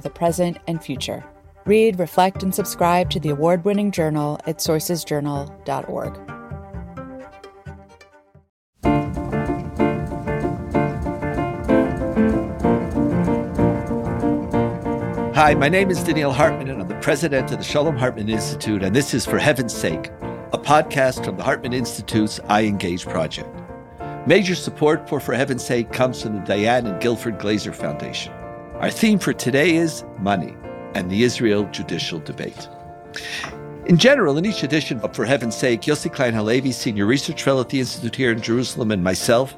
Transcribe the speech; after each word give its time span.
the 0.00 0.10
present 0.10 0.58
and 0.66 0.82
future. 0.82 1.24
Read, 1.64 1.98
reflect, 1.98 2.42
and 2.42 2.54
subscribe 2.54 3.10
to 3.10 3.20
the 3.20 3.30
award 3.30 3.64
winning 3.64 3.90
journal 3.90 4.38
at 4.46 4.58
sourcesjournal.org. 4.58 6.36
Hi, 15.36 15.54
my 15.54 15.68
name 15.68 15.90
is 15.90 15.98
Donniel 15.98 16.32
Hartman, 16.32 16.68
and 16.68 16.80
I'm 16.80 16.88
the 16.88 16.94
president 16.96 17.52
of 17.52 17.58
the 17.58 17.64
Shalom 17.64 17.96
Hartman 17.96 18.28
Institute, 18.28 18.82
and 18.82 18.96
this 18.96 19.12
is 19.12 19.26
For 19.26 19.38
Heaven's 19.38 19.74
Sake, 19.74 20.06
a 20.52 20.58
podcast 20.58 21.24
from 21.24 21.36
the 21.36 21.42
Hartman 21.42 21.72
Institute's 21.72 22.40
iEngage 22.48 23.06
project. 23.06 23.48
Major 24.26 24.54
support 24.54 25.08
for 25.08 25.20
For 25.20 25.34
Heaven's 25.34 25.64
Sake 25.64 25.92
comes 25.92 26.22
from 26.22 26.36
the 26.36 26.40
Diane 26.40 26.86
and 26.86 27.00
Guilford 27.00 27.38
Glazer 27.38 27.74
Foundation. 27.74 28.32
Our 28.80 28.90
theme 28.90 29.18
for 29.18 29.32
today 29.32 29.74
is 29.74 30.04
money 30.18 30.54
and 30.94 31.10
the 31.10 31.22
Israel 31.22 31.64
judicial 31.72 32.20
debate. 32.20 32.68
In 33.86 33.96
general, 33.96 34.36
in 34.36 34.44
each 34.44 34.62
edition 34.62 35.00
of 35.00 35.16
For 35.16 35.24
Heaven's 35.24 35.56
Sake, 35.56 35.80
Yossi 35.80 36.12
Klein 36.12 36.34
Halevi, 36.34 36.72
Senior 36.72 37.06
Research 37.06 37.42
Fellow 37.42 37.62
at 37.62 37.70
the 37.70 37.80
Institute 37.80 38.14
here 38.14 38.32
in 38.32 38.42
Jerusalem, 38.42 38.90
and 38.90 39.02
myself 39.02 39.56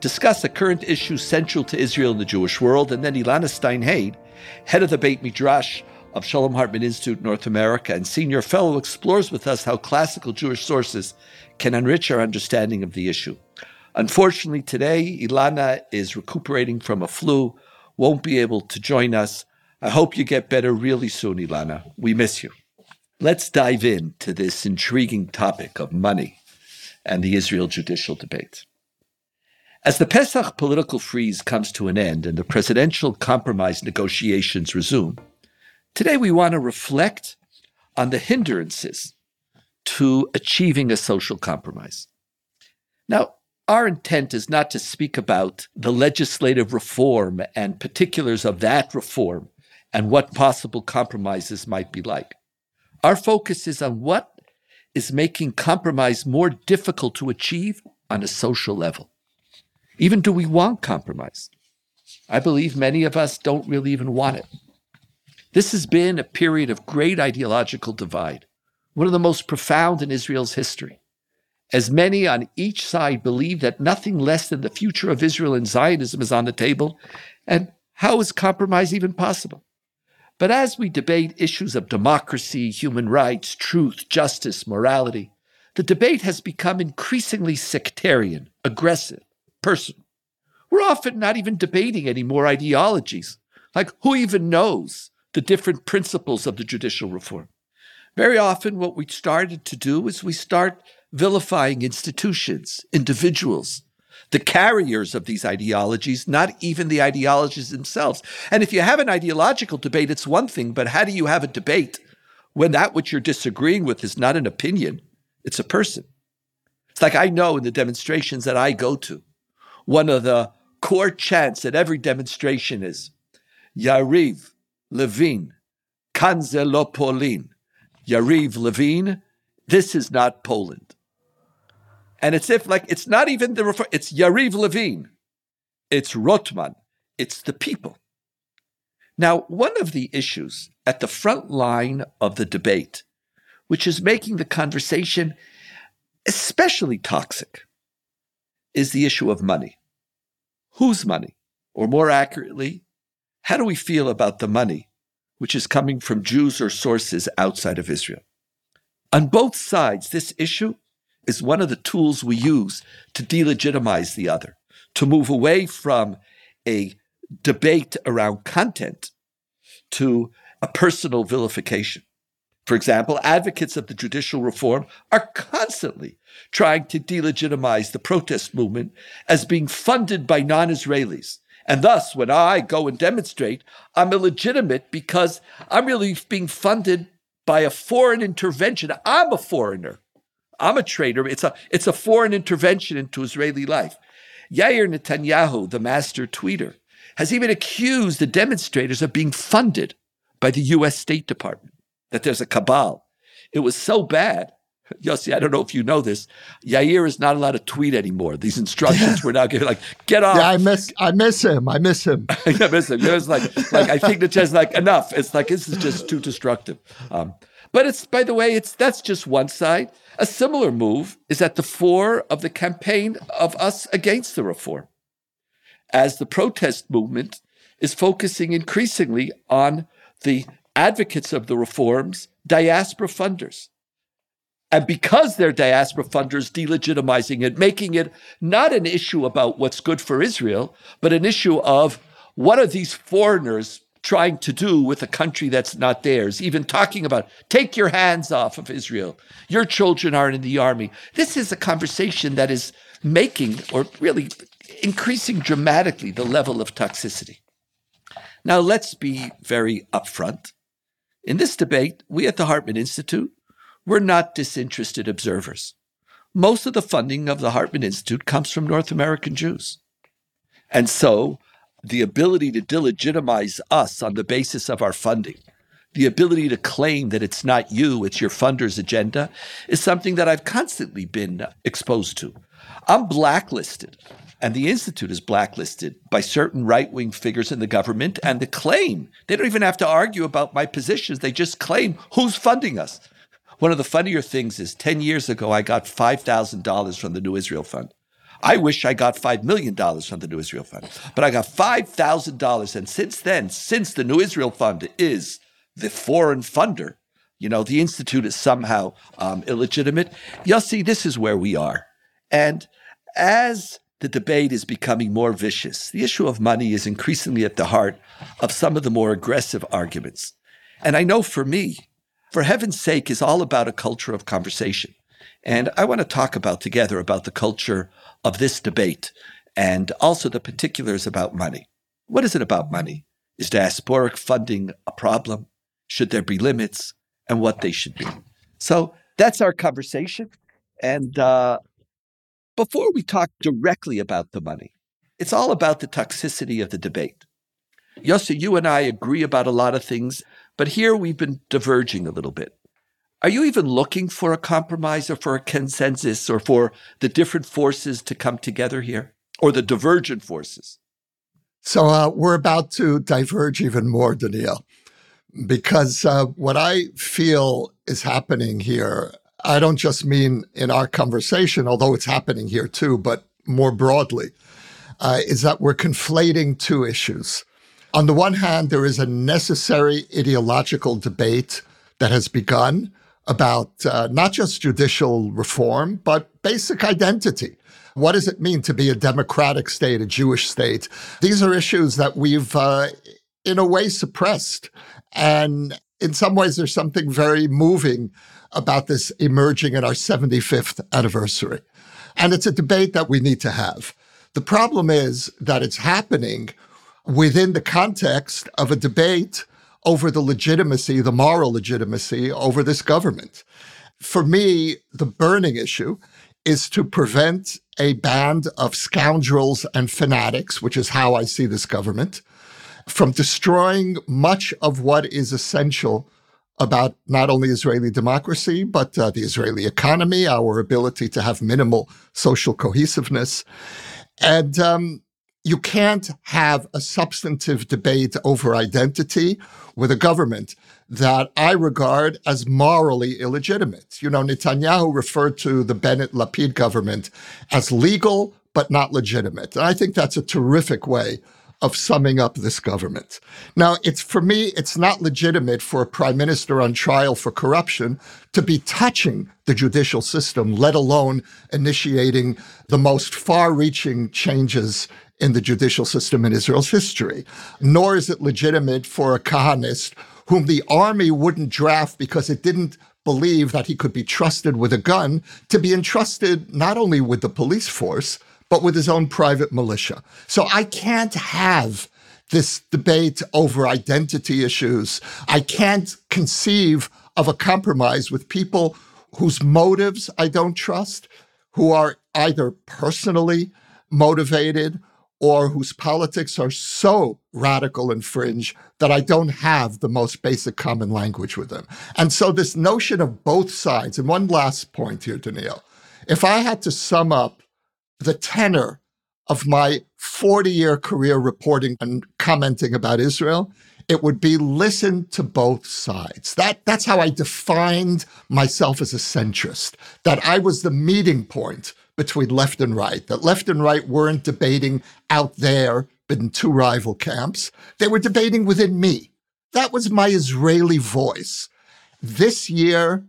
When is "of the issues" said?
139.80-140.70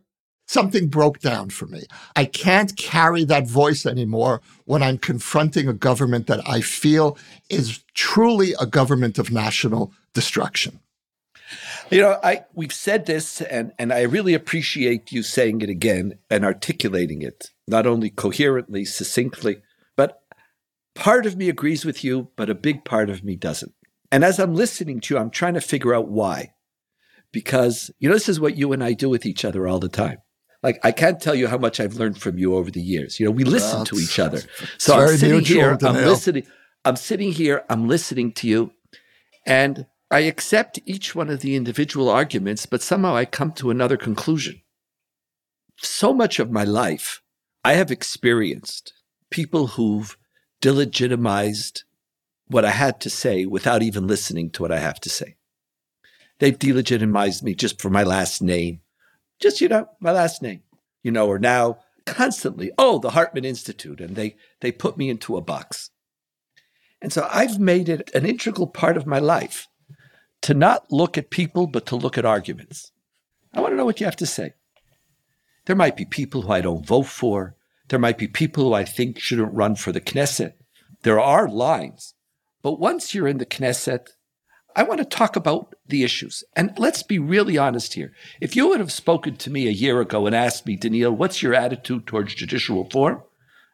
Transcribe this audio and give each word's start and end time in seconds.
something 0.47 0.87
broke 0.87 1.19
down 1.19 1.49
for 1.49 1.65
me. 1.67 1.83
I 2.15 2.25
can't 2.25 2.75
carry 2.77 3.23
that 3.25 3.47
voice 3.47 3.85
anymore 3.85 4.41
when 4.65 4.81
I'm 4.81 4.97
confronting 4.97 5.67
a 5.67 5.73
government 5.73 6.27
that 6.27 6.47
I 6.47 6.61
feel 6.61 7.17
is 7.49 7.83
truly 7.93 8.53
a 8.59 8.65
government 8.65 9.19
of 9.19 9.31
national 9.31 9.93
destruction. 10.13 10.79
You 11.89 12.01
know, 12.01 12.19
I 12.23 12.45
we've 12.53 12.73
said 12.73 13.05
this 13.05 13.41
and 13.41 13.71
and 13.79 13.93
I 13.93 14.01
really 14.01 14.33
appreciate 14.33 15.11
you 15.11 15.23
saying 15.23 15.61
it 15.61 15.69
again 15.69 16.19
and 16.29 16.43
articulating 16.43 17.21
it, 17.21 17.51
not 17.67 17.87
only 17.87 18.09
coherently, 18.09 18.83
succinctly, 18.85 19.61
but 19.95 20.21
part 20.95 21.25
of 21.25 21.37
me 21.37 21.49
agrees 21.49 21.85
with 21.85 22.03
you, 22.03 22.29
but 22.35 22.49
a 22.49 22.55
big 22.55 22.83
part 22.83 23.09
of 23.09 23.23
me 23.23 23.35
doesn't. 23.35 23.73
And 24.11 24.23
as 24.23 24.39
I'm 24.39 24.55
listening 24.55 24.99
to 25.01 25.13
you, 25.13 25.19
I'm 25.19 25.29
trying 25.29 25.53
to 25.53 25.61
figure 25.61 25.93
out 25.93 26.09
why. 26.09 26.53
Because, 27.31 27.91
you 27.99 28.07
know, 28.07 28.15
this 28.15 28.29
is 28.29 28.39
what 28.39 28.57
you 28.57 28.71
and 28.71 28.83
I 28.83 28.93
do 28.93 29.09
with 29.09 29.25
each 29.25 29.43
other 29.43 29.67
all 29.67 29.79
the 29.79 29.89
time. 29.89 30.19
Like, 30.63 30.79
I 30.83 30.91
can't 30.91 31.19
tell 31.19 31.35
you 31.35 31.47
how 31.47 31.57
much 31.57 31.79
I've 31.79 31.95
learned 31.95 32.19
from 32.19 32.37
you 32.37 32.55
over 32.55 32.71
the 32.71 32.81
years. 32.81 33.19
You 33.19 33.25
know, 33.25 33.31
we 33.31 33.43
listen 33.43 33.85
to 33.85 33.97
each 33.97 34.17
other. 34.17 34.41
So 34.77 34.97
I'm 34.97 35.17
sitting 35.17 35.43
here, 35.43 35.77
I'm 35.81 35.95
listening, 35.95 36.47
I'm 36.83 36.95
sitting 36.95 37.31
here, 37.31 37.63
I'm 37.69 37.87
listening 37.87 38.31
to 38.33 38.47
you, 38.47 38.71
and 39.45 39.85
I 40.09 40.21
accept 40.21 40.79
each 40.85 41.15
one 41.15 41.29
of 41.29 41.41
the 41.41 41.55
individual 41.55 42.09
arguments, 42.09 42.65
but 42.65 42.81
somehow 42.81 43.15
I 43.15 43.25
come 43.25 43.51
to 43.53 43.71
another 43.71 43.97
conclusion. 43.97 44.61
So 45.77 46.13
much 46.13 46.39
of 46.39 46.49
my 46.49 46.63
life, 46.63 47.21
I 47.63 47.73
have 47.73 47.91
experienced 47.91 48.93
people 49.29 49.67
who've 49.67 50.17
delegitimized 50.61 51.83
what 52.47 52.63
I 52.63 52.71
had 52.71 53.01
to 53.01 53.09
say 53.09 53.45
without 53.45 53.83
even 53.83 54.07
listening 54.07 54.49
to 54.51 54.61
what 54.61 54.71
I 54.71 54.79
have 54.79 54.99
to 55.01 55.09
say. 55.09 55.35
They've 56.39 56.57
delegitimized 56.57 57.43
me 57.43 57.53
just 57.53 57.81
for 57.81 57.89
my 57.89 58.03
last 58.03 58.41
name. 58.41 58.81
Just, 59.39 59.59
you 59.59 59.67
know, 59.67 59.89
my 59.99 60.11
last 60.11 60.41
name, 60.41 60.63
you 61.03 61.11
know, 61.11 61.27
or 61.27 61.37
now 61.37 61.79
constantly, 62.05 62.71
oh, 62.77 62.99
the 62.99 63.09
Hartman 63.09 63.43
Institute. 63.43 63.99
And 63.99 64.15
they, 64.15 64.37
they 64.61 64.71
put 64.71 64.97
me 64.97 65.09
into 65.09 65.35
a 65.35 65.41
box. 65.41 65.91
And 67.01 67.11
so 67.11 67.27
I've 67.29 67.59
made 67.59 67.89
it 67.89 68.09
an 68.15 68.25
integral 68.25 68.67
part 68.67 68.95
of 68.95 69.05
my 69.05 69.19
life 69.19 69.67
to 70.41 70.53
not 70.53 70.91
look 70.91 71.17
at 71.17 71.29
people, 71.29 71.67
but 71.67 71.85
to 71.87 71.95
look 71.95 72.17
at 72.17 72.25
arguments. 72.25 72.91
I 73.53 73.61
want 73.61 73.73
to 73.73 73.77
know 73.77 73.85
what 73.85 73.99
you 73.99 74.05
have 74.05 74.15
to 74.17 74.25
say. 74.25 74.53
There 75.65 75.75
might 75.75 75.97
be 75.97 76.05
people 76.05 76.43
who 76.43 76.51
I 76.51 76.61
don't 76.61 76.85
vote 76.85 77.07
for. 77.07 77.55
There 77.89 77.99
might 77.99 78.17
be 78.17 78.27
people 78.27 78.65
who 78.65 78.73
I 78.73 78.85
think 78.85 79.19
shouldn't 79.19 79.53
run 79.53 79.75
for 79.75 79.91
the 79.91 80.01
Knesset. 80.01 80.53
There 81.03 81.19
are 81.19 81.47
lines. 81.47 82.13
But 82.61 82.79
once 82.79 83.13
you're 83.13 83.27
in 83.27 83.37
the 83.37 83.45
Knesset, 83.45 84.09
I 84.75 84.83
want 84.83 84.99
to 84.99 85.05
talk 85.05 85.35
about 85.35 85.73
the 85.87 86.03
issues. 86.03 86.43
And 86.55 86.77
let's 86.77 87.01
be 87.01 87.17
really 87.17 87.57
honest 87.57 87.95
here. 87.95 88.13
If 88.39 88.55
you 88.55 88.67
would 88.67 88.79
have 88.79 88.91
spoken 88.91 89.35
to 89.37 89.49
me 89.49 89.67
a 89.67 89.71
year 89.71 89.99
ago 90.01 90.27
and 90.27 90.35
asked 90.35 90.65
me, 90.67 90.77
Donniel, 90.77 91.15
what's 91.15 91.41
your 91.41 91.55
attitude 91.55 92.05
towards 92.05 92.35
judicial 92.35 92.83
reform? 92.83 93.23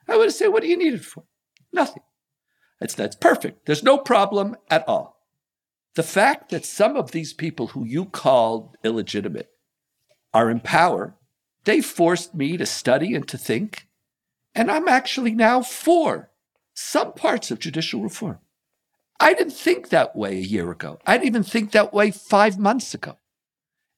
I 0.07 0.15
would 0.15 0.25
have 0.25 0.33
said, 0.33 0.47
what 0.47 0.63
do 0.63 0.69
you 0.69 0.77
need 0.77 0.93
it 0.93 1.03
for? 1.03 1.23
Nothing. 1.73 2.03
That's, 2.79 2.95
that's 2.95 3.15
perfect. 3.15 3.65
There's 3.65 3.83
no 3.83 3.97
problem 3.97 4.55
at 4.69 4.87
all. 4.87 5.12
The 5.95 6.03
fact 6.03 6.49
that 6.49 6.65
some 6.65 6.95
of 6.95 7.11
these 7.11 7.33
people 7.33 7.67
who 7.67 7.85
you 7.85 8.05
called 8.05 8.75
illegitimate 8.83 9.49
are 10.33 10.49
in 10.49 10.59
power, 10.59 11.15
they 11.65 11.81
forced 11.81 12.33
me 12.33 12.57
to 12.57 12.65
study 12.65 13.13
and 13.13 13.27
to 13.27 13.37
think. 13.37 13.87
And 14.55 14.71
I'm 14.71 14.87
actually 14.87 15.31
now 15.31 15.61
for 15.61 16.31
some 16.73 17.13
parts 17.13 17.51
of 17.51 17.59
judicial 17.59 18.01
reform. 18.01 18.39
I 19.19 19.33
didn't 19.33 19.53
think 19.53 19.89
that 19.89 20.15
way 20.15 20.37
a 20.37 20.41
year 20.41 20.71
ago. 20.71 20.99
I 21.05 21.13
didn't 21.13 21.27
even 21.27 21.43
think 21.43 21.71
that 21.71 21.93
way 21.93 22.11
five 22.11 22.57
months 22.57 22.93
ago. 22.93 23.17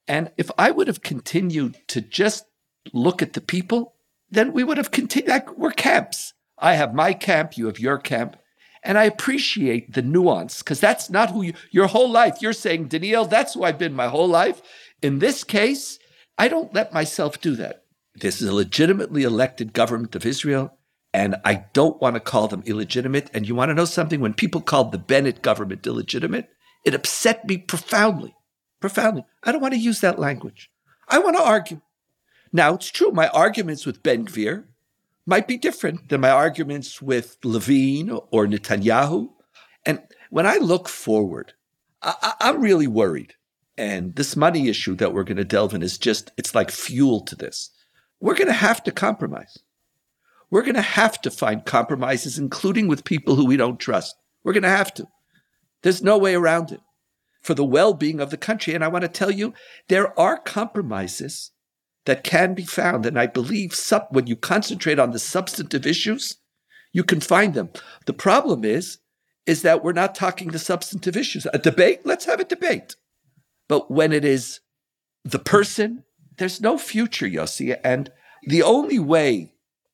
And 0.08 0.32
if 0.38 0.52
I 0.58 0.72
would 0.72 0.88
have 0.88 1.02
continued 1.02 1.78
to 1.88 2.02
just 2.02 2.46
look 2.94 3.22
at 3.22 3.34
the 3.34 3.42
people, 3.42 3.96
then 4.30 4.54
we 4.54 4.64
would 4.64 4.78
have 4.78 4.92
continued. 4.92 5.30
Like, 5.30 5.58
we're 5.58 5.72
camps. 5.72 6.34
I 6.58 6.76
have 6.76 6.94
my 6.94 7.14
camp, 7.14 7.58
you 7.58 7.66
have 7.68 7.80
your 7.80 7.98
camp. 7.98 8.38
And 8.86 9.00
I 9.00 9.06
appreciate 9.06 9.94
the 9.94 10.04
nuance 10.04 10.60
because 10.60 10.80
that's 10.80 11.10
not 11.10 11.32
who 11.32 11.42
you, 11.42 11.54
your 11.72 11.88
whole 11.88 12.10
life. 12.10 12.38
You're 12.40 12.54
saying, 12.54 12.90
Donniel, 12.90 13.28
that's 13.28 13.56
who 13.56 13.64
I've 13.64 13.80
been 13.80 13.94
my 13.94 14.08
whole 14.08 14.28
life. 14.28 14.62
In 15.02 15.20
this 15.20 15.44
case, 15.44 15.98
I 16.38 16.48
don't 16.48 16.74
let 16.74 16.94
myself 16.94 17.42
do 17.42 17.56
that. 17.56 17.84
This 18.14 18.42
is 18.42 18.48
a 18.48 18.54
legitimately 18.54 19.24
elected 19.24 19.74
government 19.74 20.16
of 20.16 20.26
Israel 20.26 20.78
and 21.16 21.38
I 21.46 21.66
don't 21.72 22.00
want 22.02 22.16
to 22.16 22.20
call 22.20 22.50
them 22.50 22.62
illegitimate. 22.66 23.30
And 23.34 23.48
you 23.48 23.56
want 23.56 23.70
to 23.70 23.74
know 23.74 23.86
something? 23.86 24.20
When 24.20 24.34
people 24.34 24.60
called 24.60 24.92
the 24.92 24.98
Bennett 24.98 25.42
government 25.42 25.88
illegitimate, 25.88 26.50
it 26.84 26.94
upset 26.94 27.48
me 27.48 27.58
profoundly. 27.58 28.36
Profoundly. 28.82 29.24
I 29.42 29.52
don't 29.52 29.62
want 29.62 29.74
to 29.74 29.80
use 29.80 30.02
that 30.02 30.20
language. 30.20 30.70
I 31.08 31.20
want 31.20 31.38
to 31.38 31.44
argue. 31.44 31.80
Now, 32.52 32.74
it's 32.74 32.92
true, 32.92 33.12
my 33.12 33.30
arguments 33.30 33.86
with 33.86 34.04
Ben 34.04 34.26
Gvir 34.26 34.66
might 35.26 35.48
be 35.48 35.58
different 35.58 36.10
than 36.10 36.22
my 36.22 36.30
arguments 36.30 37.02
with 37.02 37.38
Levin 37.44 38.12
or 38.32 38.46
Netanyahu. 38.46 39.30
And 39.86 40.02
when 40.30 40.46
I 40.46 40.58
look 40.58 40.88
forward, 40.88 41.54
I, 42.02 42.34
am 42.42 42.62
really 42.62 42.88
worried. 42.88 43.34
And 43.78 44.16
this 44.16 44.36
money 44.36 44.70
issue 44.70 44.96
that 44.96 45.14
we're 45.14 45.24
going 45.24 45.38
to 45.38 45.44
delve 45.44 45.74
in 45.74 45.82
is 45.82 45.98
just, 45.98 46.32
it's 46.38 46.56
like 46.56 46.72
fuel 46.72 47.22
to 47.22 47.36
this. 47.36 47.72
We're 48.20 48.36
going 48.36 48.48
to 48.48 48.54
have 48.54 48.84
to 48.84 48.92
compromise 48.92 49.58
we're 50.50 50.62
going 50.62 50.76
to 50.76 50.82
have 50.82 51.22
to 51.22 51.32
find 51.32 51.66
compromises, 51.66 52.38
including 52.38 52.88
with 52.88 53.04
people 53.04 53.36
who 53.36 53.46
we 53.46 53.58
don't 53.58 53.80
trust. 53.80 54.16
We're 54.44 54.54
going 54.54 54.64
to 54.64 54.70
have 54.70 54.94
to. 54.96 55.08
There's 55.82 56.04
no 56.04 56.18
way 56.18 56.36
around 56.36 56.72
it 56.72 56.82
for 57.42 57.54
the 57.54 57.66
well 57.66 57.94
being 57.94 58.20
of 58.20 58.30
the 58.30 58.38
country. 58.38 58.74
And 58.74 58.84
I 58.84 58.88
want 58.88 59.02
to 59.04 59.10
tell 59.10 59.32
you, 59.32 59.54
there 59.88 60.18
are 60.20 60.38
compromises 60.38 61.52
that 62.06 62.24
can 62.24 62.54
be 62.54 62.66
found. 62.66 63.06
And 63.06 63.20
I 63.20 63.28
believe 63.28 63.74
sub- 63.74 64.08
when 64.12 64.28
you 64.28 64.36
concentrate 64.36 65.00
on 65.00 65.12
the 65.12 65.20
substantive 65.20 65.86
issues, 65.86 66.38
you 66.94 67.04
can 67.04 67.20
find 67.20 67.54
them. 67.54 67.70
The 68.06 68.14
problem 68.14 68.64
is, 68.64 69.00
is 69.46 69.62
that 69.62 69.84
we're 69.84 69.94
not 69.94 70.16
talking 70.16 70.50
the 70.50 70.60
substantive 70.60 71.18
issues. 71.18 71.46
A 71.54 71.60
debate, 71.60 72.02
let's 72.06 72.26
have 72.26 72.40
a 72.40 72.46
debate. 72.46 72.96
But 73.68 73.92
when 73.92 74.12
it 74.12 74.26
is 74.26 74.60
the 75.24 75.40
person, 75.40 76.04
there's 76.38 76.62
no 76.62 76.78
future, 76.78 77.28
Yossi. 77.28 77.78
And 77.84 78.12
the 78.44 78.64
only 78.64 79.00
way 79.00 79.54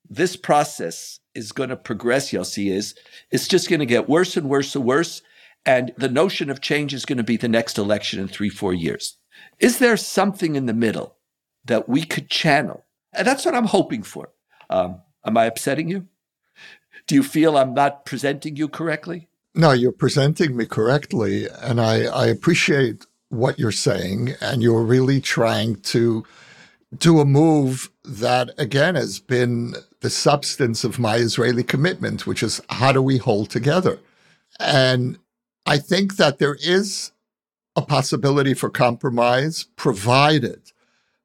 this 0.09 0.35
process 0.35 1.19
is 1.33 1.51
going 1.51 1.69
to 1.69 1.77
progress, 1.77 2.31
Yossi, 2.31 2.71
is 2.71 2.95
it's 3.31 3.47
just 3.47 3.69
going 3.69 3.79
to 3.79 3.85
get 3.85 4.09
worse 4.09 4.35
and 4.35 4.49
worse 4.49 4.75
and 4.75 4.85
worse. 4.85 5.21
And 5.65 5.93
the 5.97 6.09
notion 6.09 6.49
of 6.49 6.61
change 6.61 6.93
is 6.93 7.05
going 7.05 7.17
to 7.17 7.23
be 7.23 7.37
the 7.37 7.47
next 7.47 7.77
election 7.77 8.19
in 8.19 8.27
three, 8.27 8.49
four 8.49 8.73
years. 8.73 9.17
Is 9.59 9.79
there 9.79 9.97
something 9.97 10.55
in 10.55 10.65
the 10.65 10.73
middle 10.73 11.15
that 11.65 11.87
we 11.87 12.03
could 12.03 12.29
channel? 12.29 12.85
And 13.13 13.27
that's 13.27 13.45
what 13.45 13.55
I'm 13.55 13.65
hoping 13.65 14.03
for. 14.03 14.29
Um, 14.69 15.01
am 15.25 15.37
I 15.37 15.45
upsetting 15.45 15.89
you? 15.89 16.07
Do 17.07 17.15
you 17.15 17.23
feel 17.23 17.57
I'm 17.57 17.73
not 17.73 18.05
presenting 18.05 18.55
you 18.55 18.67
correctly? 18.67 19.27
No, 19.53 19.71
you're 19.71 19.91
presenting 19.91 20.55
me 20.55 20.65
correctly. 20.65 21.47
And 21.61 21.81
I, 21.81 22.03
I 22.05 22.27
appreciate 22.27 23.05
what 23.29 23.59
you're 23.59 23.71
saying. 23.71 24.35
And 24.39 24.61
you're 24.61 24.83
really 24.83 25.19
trying 25.19 25.75
to 25.81 26.25
do 26.97 27.19
a 27.19 27.25
move 27.25 27.89
that, 28.03 28.51
again, 28.57 28.95
has 28.95 29.19
been 29.19 29.75
the 30.01 30.09
substance 30.09 30.83
of 30.83 30.99
my 30.99 31.15
Israeli 31.15 31.63
commitment, 31.63 32.27
which 32.27 32.43
is 32.43 32.61
how 32.69 32.91
do 32.91 33.01
we 33.01 33.17
hold 33.17 33.49
together? 33.49 33.99
And 34.59 35.17
I 35.65 35.77
think 35.77 36.17
that 36.17 36.39
there 36.39 36.55
is 36.55 37.11
a 37.75 37.81
possibility 37.81 38.53
for 38.53 38.69
compromise, 38.69 39.65
provided 39.75 40.70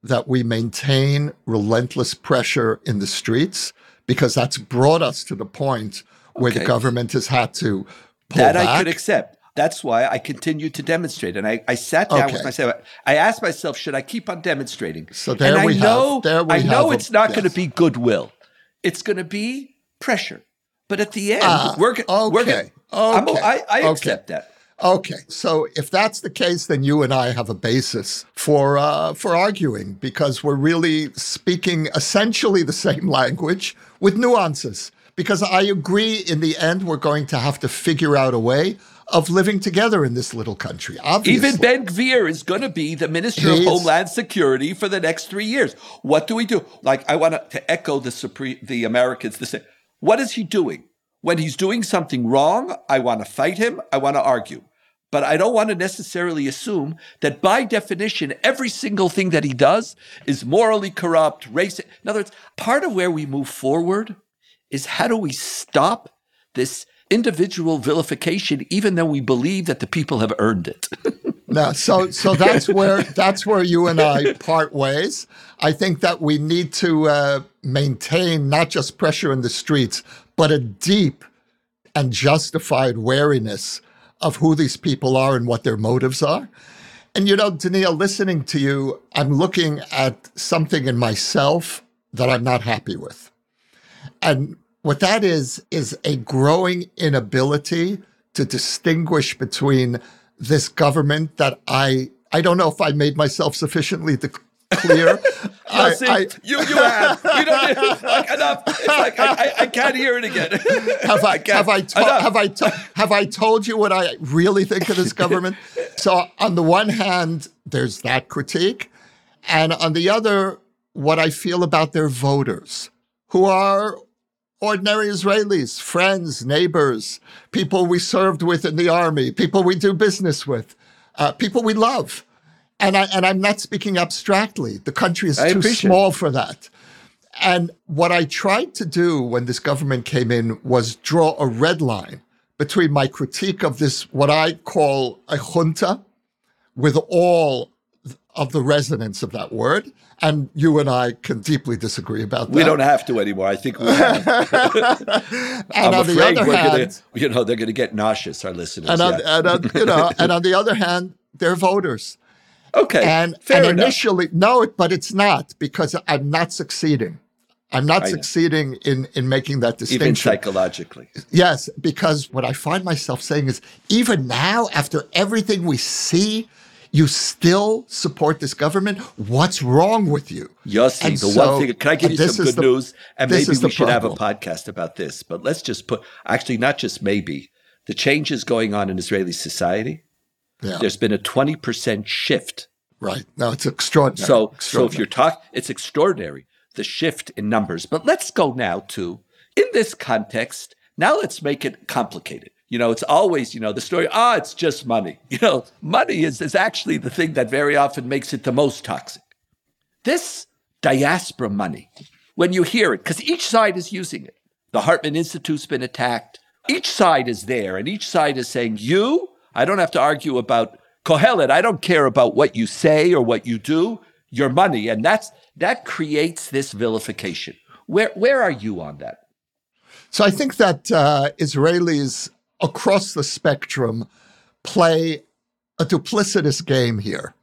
that 0.03 0.27
we 0.27 0.43
maintain 0.43 1.33
relentless 1.45 2.13
pressure 2.13 2.79
in 2.85 2.99
the 2.99 3.07
streets, 3.07 3.73
because 4.05 4.35
that's 4.35 4.57
brought 4.57 5.01
us 5.01 5.23
to 5.25 5.35
the 5.35 5.45
point 5.45 6.03
where 6.33 6.51
okay. 6.51 6.59
the 6.59 6.65
government 6.65 7.11
has 7.13 7.27
had 7.27 7.53
to 7.55 7.83
pull 8.29 8.37
that 8.37 8.53
back. 8.53 8.67
I 8.67 8.77
could 8.77 8.87
accept. 8.87 9.37
That's 9.55 9.83
why 9.83 10.07
I 10.07 10.19
continued 10.19 10.75
to 10.75 10.83
demonstrate. 10.83 11.35
And 11.35 11.47
I, 11.47 11.63
I 11.67 11.73
sat 11.73 12.11
down 12.11 12.25
okay. 12.25 12.33
with 12.33 12.43
myself. 12.43 12.75
I 13.07 13.15
asked 13.15 13.41
myself, 13.41 13.75
should 13.75 13.95
I 13.95 14.03
keep 14.03 14.29
on 14.29 14.41
demonstrating? 14.41 15.09
So 15.11 15.33
there 15.33 15.57
and 15.57 15.65
we 15.65 15.77
I 15.77 15.79
know, 15.79 16.13
have. 16.13 16.23
There 16.23 16.43
we 16.43 16.53
I 16.53 16.61
know 16.61 16.91
it's 16.91 17.09
not 17.09 17.29
yes. 17.29 17.37
going 17.37 17.49
to 17.49 17.55
be 17.55 17.65
goodwill. 17.65 18.31
It's 18.83 19.01
going 19.01 19.17
to 19.17 19.23
be 19.23 19.75
pressure. 19.99 20.43
But 20.87 20.99
at 20.99 21.11
the 21.11 21.33
end, 21.33 21.41
uh, 21.43 21.75
we're, 21.77 21.91
okay. 21.91 22.03
we're 22.07 22.41
okay. 22.41 22.71
I, 22.93 23.63
I 23.67 23.79
accept 23.81 24.27
that. 24.27 24.53
Okay, 24.83 25.21
so 25.27 25.67
if 25.75 25.89
that's 25.89 26.19
the 26.19 26.29
case, 26.29 26.67
then 26.67 26.83
you 26.83 27.01
and 27.01 27.11
I 27.11 27.31
have 27.31 27.49
a 27.49 27.55
basis 27.55 28.25
for 28.33 28.77
uh, 28.77 29.13
for 29.15 29.35
arguing 29.35 29.93
because 29.93 30.43
we're 30.43 30.55
really 30.55 31.11
speaking 31.13 31.87
essentially 31.95 32.61
the 32.61 32.73
same 32.73 33.07
language 33.19 33.75
with 33.99 34.17
nuances. 34.17 34.91
Because 35.15 35.41
I 35.41 35.61
agree, 35.63 36.17
in 36.17 36.41
the 36.41 36.55
end, 36.57 36.83
we're 36.83 36.97
going 36.97 37.25
to 37.27 37.39
have 37.39 37.59
to 37.61 37.67
figure 37.67 38.15
out 38.15 38.35
a 38.35 38.39
way 38.39 38.77
of 39.07 39.31
living 39.31 39.59
together 39.59 40.05
in 40.05 40.13
this 40.13 40.31
little 40.33 40.55
country. 40.55 40.97
Obviously. 41.03 41.49
Even 41.49 41.59
Ben 41.59 41.85
Gvir 41.87 42.29
is 42.29 42.43
going 42.43 42.61
to 42.61 42.69
be 42.69 42.93
the 42.93 43.07
Minister 43.07 43.49
He's, 43.49 43.61
of 43.61 43.65
Homeland 43.65 44.09
Security 44.09 44.75
for 44.75 44.87
the 44.87 44.99
next 44.99 45.25
three 45.25 45.45
years. 45.45 45.73
What 46.03 46.27
do 46.27 46.35
we 46.35 46.45
do? 46.45 46.63
Like, 46.83 47.09
I 47.09 47.15
want 47.15 47.49
to 47.49 47.71
echo 47.71 47.99
the 47.99 48.11
Supreme, 48.11 48.59
the 48.61 48.83
Americans 48.83 49.39
to 49.39 49.47
say, 49.47 49.61
what 50.01 50.19
is 50.19 50.33
he 50.33 50.43
doing? 50.43 50.83
When 51.21 51.37
he's 51.37 51.57
doing 51.57 51.83
something 51.83 52.27
wrong, 52.27 52.75
I 52.89 52.99
want 52.99 53.25
to 53.25 53.31
fight 53.31 53.57
him, 53.57 53.81
I 53.91 53.97
want 53.97 54.15
to 54.15 54.21
argue. 54.21 54.63
But 55.11 55.23
I 55.23 55.37
don't 55.37 55.53
want 55.53 55.69
to 55.69 55.75
necessarily 55.75 56.47
assume 56.47 56.97
that 57.21 57.41
by 57.41 57.63
definition, 57.63 58.33
every 58.43 58.69
single 58.69 59.07
thing 59.07 59.29
that 59.29 59.45
he 59.45 59.53
does 59.53 59.95
is 60.25 60.45
morally 60.45 60.91
corrupt, 60.91 61.51
racist. 61.53 61.85
In 62.03 62.09
other 62.09 62.19
words, 62.19 62.31
part 62.57 62.83
of 62.83 62.93
where 62.93 63.09
we 63.09 63.25
move 63.25 63.47
forward 63.47 64.15
is 64.69 64.85
how 64.85 65.07
do 65.07 65.15
we 65.15 65.31
stop 65.31 66.09
this 66.55 66.85
individual 67.09 67.77
vilification, 67.77 68.65
even 68.69 68.95
though 68.95 69.05
we 69.05 69.21
believe 69.21 69.65
that 69.67 69.79
the 69.79 69.87
people 69.87 70.19
have 70.19 70.33
earned 70.39 70.67
it? 70.67 70.89
no, 71.47 71.71
so 71.71 72.11
so 72.11 72.35
that's 72.35 72.67
where 72.79 73.03
that's 73.03 73.45
where 73.45 73.63
you 73.63 73.87
and 73.87 74.01
I 74.01 74.33
part 74.33 74.73
ways. 74.73 75.25
I 75.61 75.71
think 75.71 76.01
that 76.01 76.21
we 76.21 76.37
need 76.37 76.73
to 76.73 77.07
uh, 77.07 77.39
maintain 77.63 78.49
not 78.49 78.69
just 78.69 78.97
pressure 78.97 79.31
in 79.31 79.39
the 79.39 79.49
streets, 79.49 80.03
but 80.37 80.51
a 80.51 80.59
deep 80.59 81.25
and 81.95 82.13
justified 82.13 82.97
wariness 82.99 83.81
of 84.21 84.37
who 84.37 84.55
these 84.55 84.77
people 84.77 85.17
are 85.17 85.35
and 85.35 85.47
what 85.47 85.63
their 85.63 85.77
motives 85.77 86.23
are. 86.23 86.47
And 87.15 87.27
you 87.27 87.35
know, 87.35 87.51
Donniel, 87.51 87.97
listening 87.97 88.43
to 88.45 88.59
you, 88.59 89.01
I'm 89.15 89.33
looking 89.33 89.81
at 89.91 90.29
something 90.39 90.87
in 90.87 90.97
myself 90.97 91.83
that 92.13 92.29
I'm 92.29 92.43
not 92.43 92.61
happy 92.61 92.95
with. 92.95 93.31
And 94.21 94.55
what 94.83 94.99
that 94.99 95.23
is, 95.23 95.63
is 95.71 95.97
a 96.03 96.17
growing 96.17 96.89
inability 96.97 97.99
to 98.35 98.45
distinguish 98.45 99.37
between 99.37 99.99
this 100.39 100.69
government 100.69 101.37
that 101.37 101.59
I 101.67 102.11
I 102.31 102.41
don't 102.41 102.57
know 102.57 102.69
if 102.69 102.81
I 102.81 102.91
made 102.91 103.17
myself 103.17 103.55
sufficiently 103.55 104.17
clear. 104.71 105.19
I, 105.69 105.93
see, 105.93 106.07
I, 106.07 106.19
you 106.43 106.59
you 106.59 106.75
have 106.75 107.21
you 107.23 107.45
don't 107.45 108.03
like 108.03 108.31
enough. 108.31 108.63
It's 108.67 108.87
like 108.87 109.19
I, 109.19 109.33
I, 109.33 109.53
I 109.59 109.67
can't 109.67 109.95
hear 109.95 110.17
it 110.17 110.23
again. 110.23 110.51
have 111.03 111.23
I, 111.23 111.41
I 111.45 111.51
have 111.51 111.69
I 111.69 111.81
to, 111.81 112.03
have 112.03 112.35
I 112.35 112.47
to, 112.47 112.69
have 112.95 113.11
I 113.11 113.25
told 113.25 113.67
you 113.67 113.77
what 113.77 113.91
I 113.91 114.15
really 114.19 114.65
think 114.65 114.89
of 114.89 114.95
this 114.95 115.13
government? 115.13 115.57
so 115.97 116.27
on 116.39 116.55
the 116.55 116.63
one 116.63 116.89
hand, 116.89 117.49
there's 117.65 118.01
that 118.01 118.29
critique, 118.29 118.91
and 119.47 119.73
on 119.73 119.93
the 119.93 120.09
other, 120.09 120.59
what 120.93 121.19
I 121.19 121.29
feel 121.29 121.63
about 121.63 121.91
their 121.93 122.09
voters, 122.09 122.89
who 123.29 123.45
are 123.45 123.97
ordinary 124.59 125.07
Israelis, 125.07 125.79
friends, 125.79 126.45
neighbors, 126.45 127.19
people 127.51 127.85
we 127.85 127.99
served 127.99 128.41
with 128.41 128.65
in 128.65 128.75
the 128.75 128.89
army, 128.89 129.31
people 129.31 129.63
we 129.63 129.75
do 129.75 129.93
business 129.93 130.47
with, 130.47 130.75
uh, 131.15 131.31
people 131.33 131.61
we 131.61 131.73
love. 131.73 132.25
And 132.79 132.95
I 132.95 133.07
and 133.13 133.25
I'm 133.25 133.41
not 133.41 133.59
speaking 133.59 133.97
abstractly. 133.97 134.77
The 134.77 134.91
country 134.91 135.29
is 135.29 135.39
I 135.39 135.53
too 135.53 135.61
small 135.61 136.11
for 136.11 136.29
that. 136.31 136.69
And 137.41 137.71
what 137.85 138.11
I 138.11 138.25
tried 138.25 138.73
to 138.75 138.85
do 138.85 139.21
when 139.21 139.45
this 139.45 139.59
government 139.59 140.05
came 140.05 140.31
in 140.31 140.59
was 140.63 140.95
draw 140.95 141.35
a 141.39 141.45
red 141.45 141.81
line 141.81 142.21
between 142.57 142.91
my 142.91 143.07
critique 143.07 143.63
of 143.63 143.77
this, 143.77 144.11
what 144.13 144.29
I 144.29 144.53
call 144.53 145.19
a 145.27 145.37
junta, 145.37 146.01
with 146.75 146.97
all 147.09 147.71
of 148.35 148.51
the 148.51 148.61
resonance 148.61 149.23
of 149.23 149.31
that 149.31 149.51
word. 149.51 149.91
And 150.19 150.49
you 150.55 150.79
and 150.79 150.89
I 150.89 151.11
can 151.11 151.41
deeply 151.41 151.77
disagree 151.77 152.23
about 152.23 152.47
that. 152.47 152.55
We 152.55 152.63
don't 152.63 152.79
have 152.79 153.05
to 153.05 153.19
anymore. 153.19 153.47
I 153.47 153.55
think 153.55 153.79
we 153.79 153.85
have. 153.85 154.27
I'm 155.75 155.93
afraid 155.93 156.37
we're 156.37 156.55
hand, 156.55 156.71
gonna, 156.71 156.91
you 157.13 157.29
know, 157.29 157.43
they're 157.43 157.55
going 157.55 157.67
to 157.67 157.73
get 157.73 157.93
nauseous, 157.93 158.43
our 158.43 158.53
listeners. 158.53 158.89
And 158.89 159.01
on, 159.01 159.19
yeah. 159.19 159.37
and 159.37 159.47
on, 159.47 159.71
you 159.75 159.85
know, 159.85 160.09
and 160.17 160.31
on 160.31 160.41
the 160.41 160.55
other 160.55 160.73
hand, 160.73 161.13
they're 161.35 161.55
voters. 161.55 162.17
Okay. 162.83 163.03
And, 163.03 163.35
and 163.49 163.65
initially, 163.65 164.29
no, 164.31 164.65
but 164.81 164.91
it's 164.91 165.13
not 165.13 165.53
because 165.59 165.95
I'm 166.07 166.29
not 166.29 166.53
succeeding. 166.53 167.19
I'm 167.73 167.85
not 167.85 168.07
succeeding 168.07 168.77
in 168.85 169.09
in 169.13 169.27
making 169.27 169.59
that 169.59 169.77
distinction. 169.77 170.07
Even 170.07 170.15
psychologically. 170.15 171.09
Yes, 171.31 171.69
because 171.81 172.31
what 172.31 172.45
I 172.45 172.53
find 172.53 172.85
myself 172.85 173.21
saying 173.21 173.47
is 173.47 173.59
even 173.89 174.25
now, 174.25 174.69
after 174.73 175.03
everything 175.11 175.63
we 175.63 175.75
see, 175.75 176.47
you 176.91 177.07
still 177.07 177.83
support 177.87 178.39
this 178.39 178.53
government. 178.53 178.99
What's 179.17 179.61
wrong 179.61 180.05
with 180.09 180.31
you? 180.31 180.49
Yossi, 180.65 181.09
the 181.09 181.17
so, 181.17 181.45
one 181.45 181.61
thing, 181.61 181.73
can 181.73 181.91
I 181.91 181.95
give 181.95 182.11
you 182.11 182.17
some 182.29 182.45
good 182.45 182.55
the, 182.55 182.61
news? 182.61 182.93
And 183.17 183.29
maybe 183.29 183.45
we 183.49 183.55
should 183.55 183.87
problem. 183.87 183.89
have 183.89 184.05
a 184.05 184.11
podcast 184.11 184.69
about 184.69 184.95
this, 184.95 185.21
but 185.21 185.43
let's 185.43 185.61
just 185.61 185.87
put, 185.87 186.01
actually, 186.25 186.57
not 186.57 186.77
just 186.77 187.01
maybe, 187.01 187.51
the 187.87 187.93
changes 187.93 188.45
going 188.45 188.73
on 188.73 188.89
in 188.89 188.97
Israeli 188.97 189.33
society 189.33 190.03
yeah. 190.61 190.77
There's 190.79 190.97
been 190.97 191.13
a 191.13 191.17
20% 191.17 192.07
shift. 192.07 192.67
Right. 192.99 193.25
Now 193.35 193.51
it's 193.51 193.65
extraordinary. 193.65 194.25
So, 194.25 194.51
extraordinary. 194.53 194.89
so 194.89 194.93
if 194.93 194.97
you're 194.97 195.05
talking, 195.05 195.39
it's 195.53 195.69
extraordinary, 195.69 196.47
the 196.75 196.83
shift 196.83 197.29
in 197.31 197.49
numbers. 197.49 197.85
But 197.85 198.05
let's 198.05 198.31
go 198.31 198.53
now 198.53 198.79
to, 198.89 199.19
in 199.55 199.65
this 199.73 199.93
context, 199.93 200.75
now 200.97 201.17
let's 201.17 201.41
make 201.41 201.63
it 201.63 201.87
complicated. 201.87 202.49
You 202.69 202.79
know, 202.79 202.91
it's 202.91 203.03
always, 203.03 203.53
you 203.53 203.61
know, 203.61 203.71
the 203.71 203.81
story, 203.81 204.07
ah, 204.11 204.35
it's 204.35 204.53
just 204.53 204.85
money. 204.85 205.19
You 205.29 205.37
know, 205.41 205.65
money 205.81 206.23
is, 206.23 206.41
is 206.41 206.55
actually 206.55 206.97
the 206.97 207.09
thing 207.09 207.33
that 207.33 207.49
very 207.49 207.75
often 207.75 208.09
makes 208.09 208.33
it 208.33 208.43
the 208.43 208.51
most 208.51 208.83
toxic. 208.83 209.21
This 210.03 210.47
diaspora 210.81 211.49
money, 211.49 211.89
when 212.35 212.53
you 212.53 212.63
hear 212.63 212.93
it, 212.93 213.03
because 213.03 213.23
each 213.23 213.45
side 213.45 213.77
is 213.77 213.93
using 213.93 214.25
it. 214.25 214.35
The 214.71 214.81
Hartman 214.81 215.15
Institute's 215.15 215.65
been 215.65 215.83
attacked. 215.83 216.39
Each 216.69 216.89
side 216.89 217.29
is 217.29 217.45
there, 217.45 217.77
and 217.77 217.87
each 217.87 218.07
side 218.07 218.37
is 218.37 218.47
saying, 218.47 218.77
you 218.79 219.29
I 219.57 219.65
don't 219.65 219.79
have 219.79 219.91
to 219.91 219.99
argue 219.99 220.37
about 220.37 220.77
Kohelet. 221.03 221.49
I 221.49 221.61
don't 221.61 221.81
care 221.81 222.05
about 222.05 222.35
what 222.35 222.55
you 222.55 222.67
say 222.67 223.11
or 223.13 223.23
what 223.23 223.47
you 223.47 223.57
do, 223.57 223.99
your 224.29 224.49
money. 224.49 224.87
And 224.87 225.03
that's 225.03 225.31
that 225.57 225.83
creates 225.83 226.51
this 226.51 226.71
vilification. 226.71 227.57
Where 227.87 228.11
where 228.13 228.41
are 228.43 228.51
you 228.51 228.79
on 228.79 228.99
that? 228.99 229.21
So 230.11 230.23
I 230.23 230.29
think 230.29 230.57
that 230.57 230.91
uh, 230.91 231.31
Israelis 231.39 232.29
across 232.61 233.13
the 233.13 233.23
spectrum 233.23 234.07
play 234.63 235.23
a 235.79 235.85
duplicitous 235.85 236.63
game 236.63 236.99
here. 236.99 237.33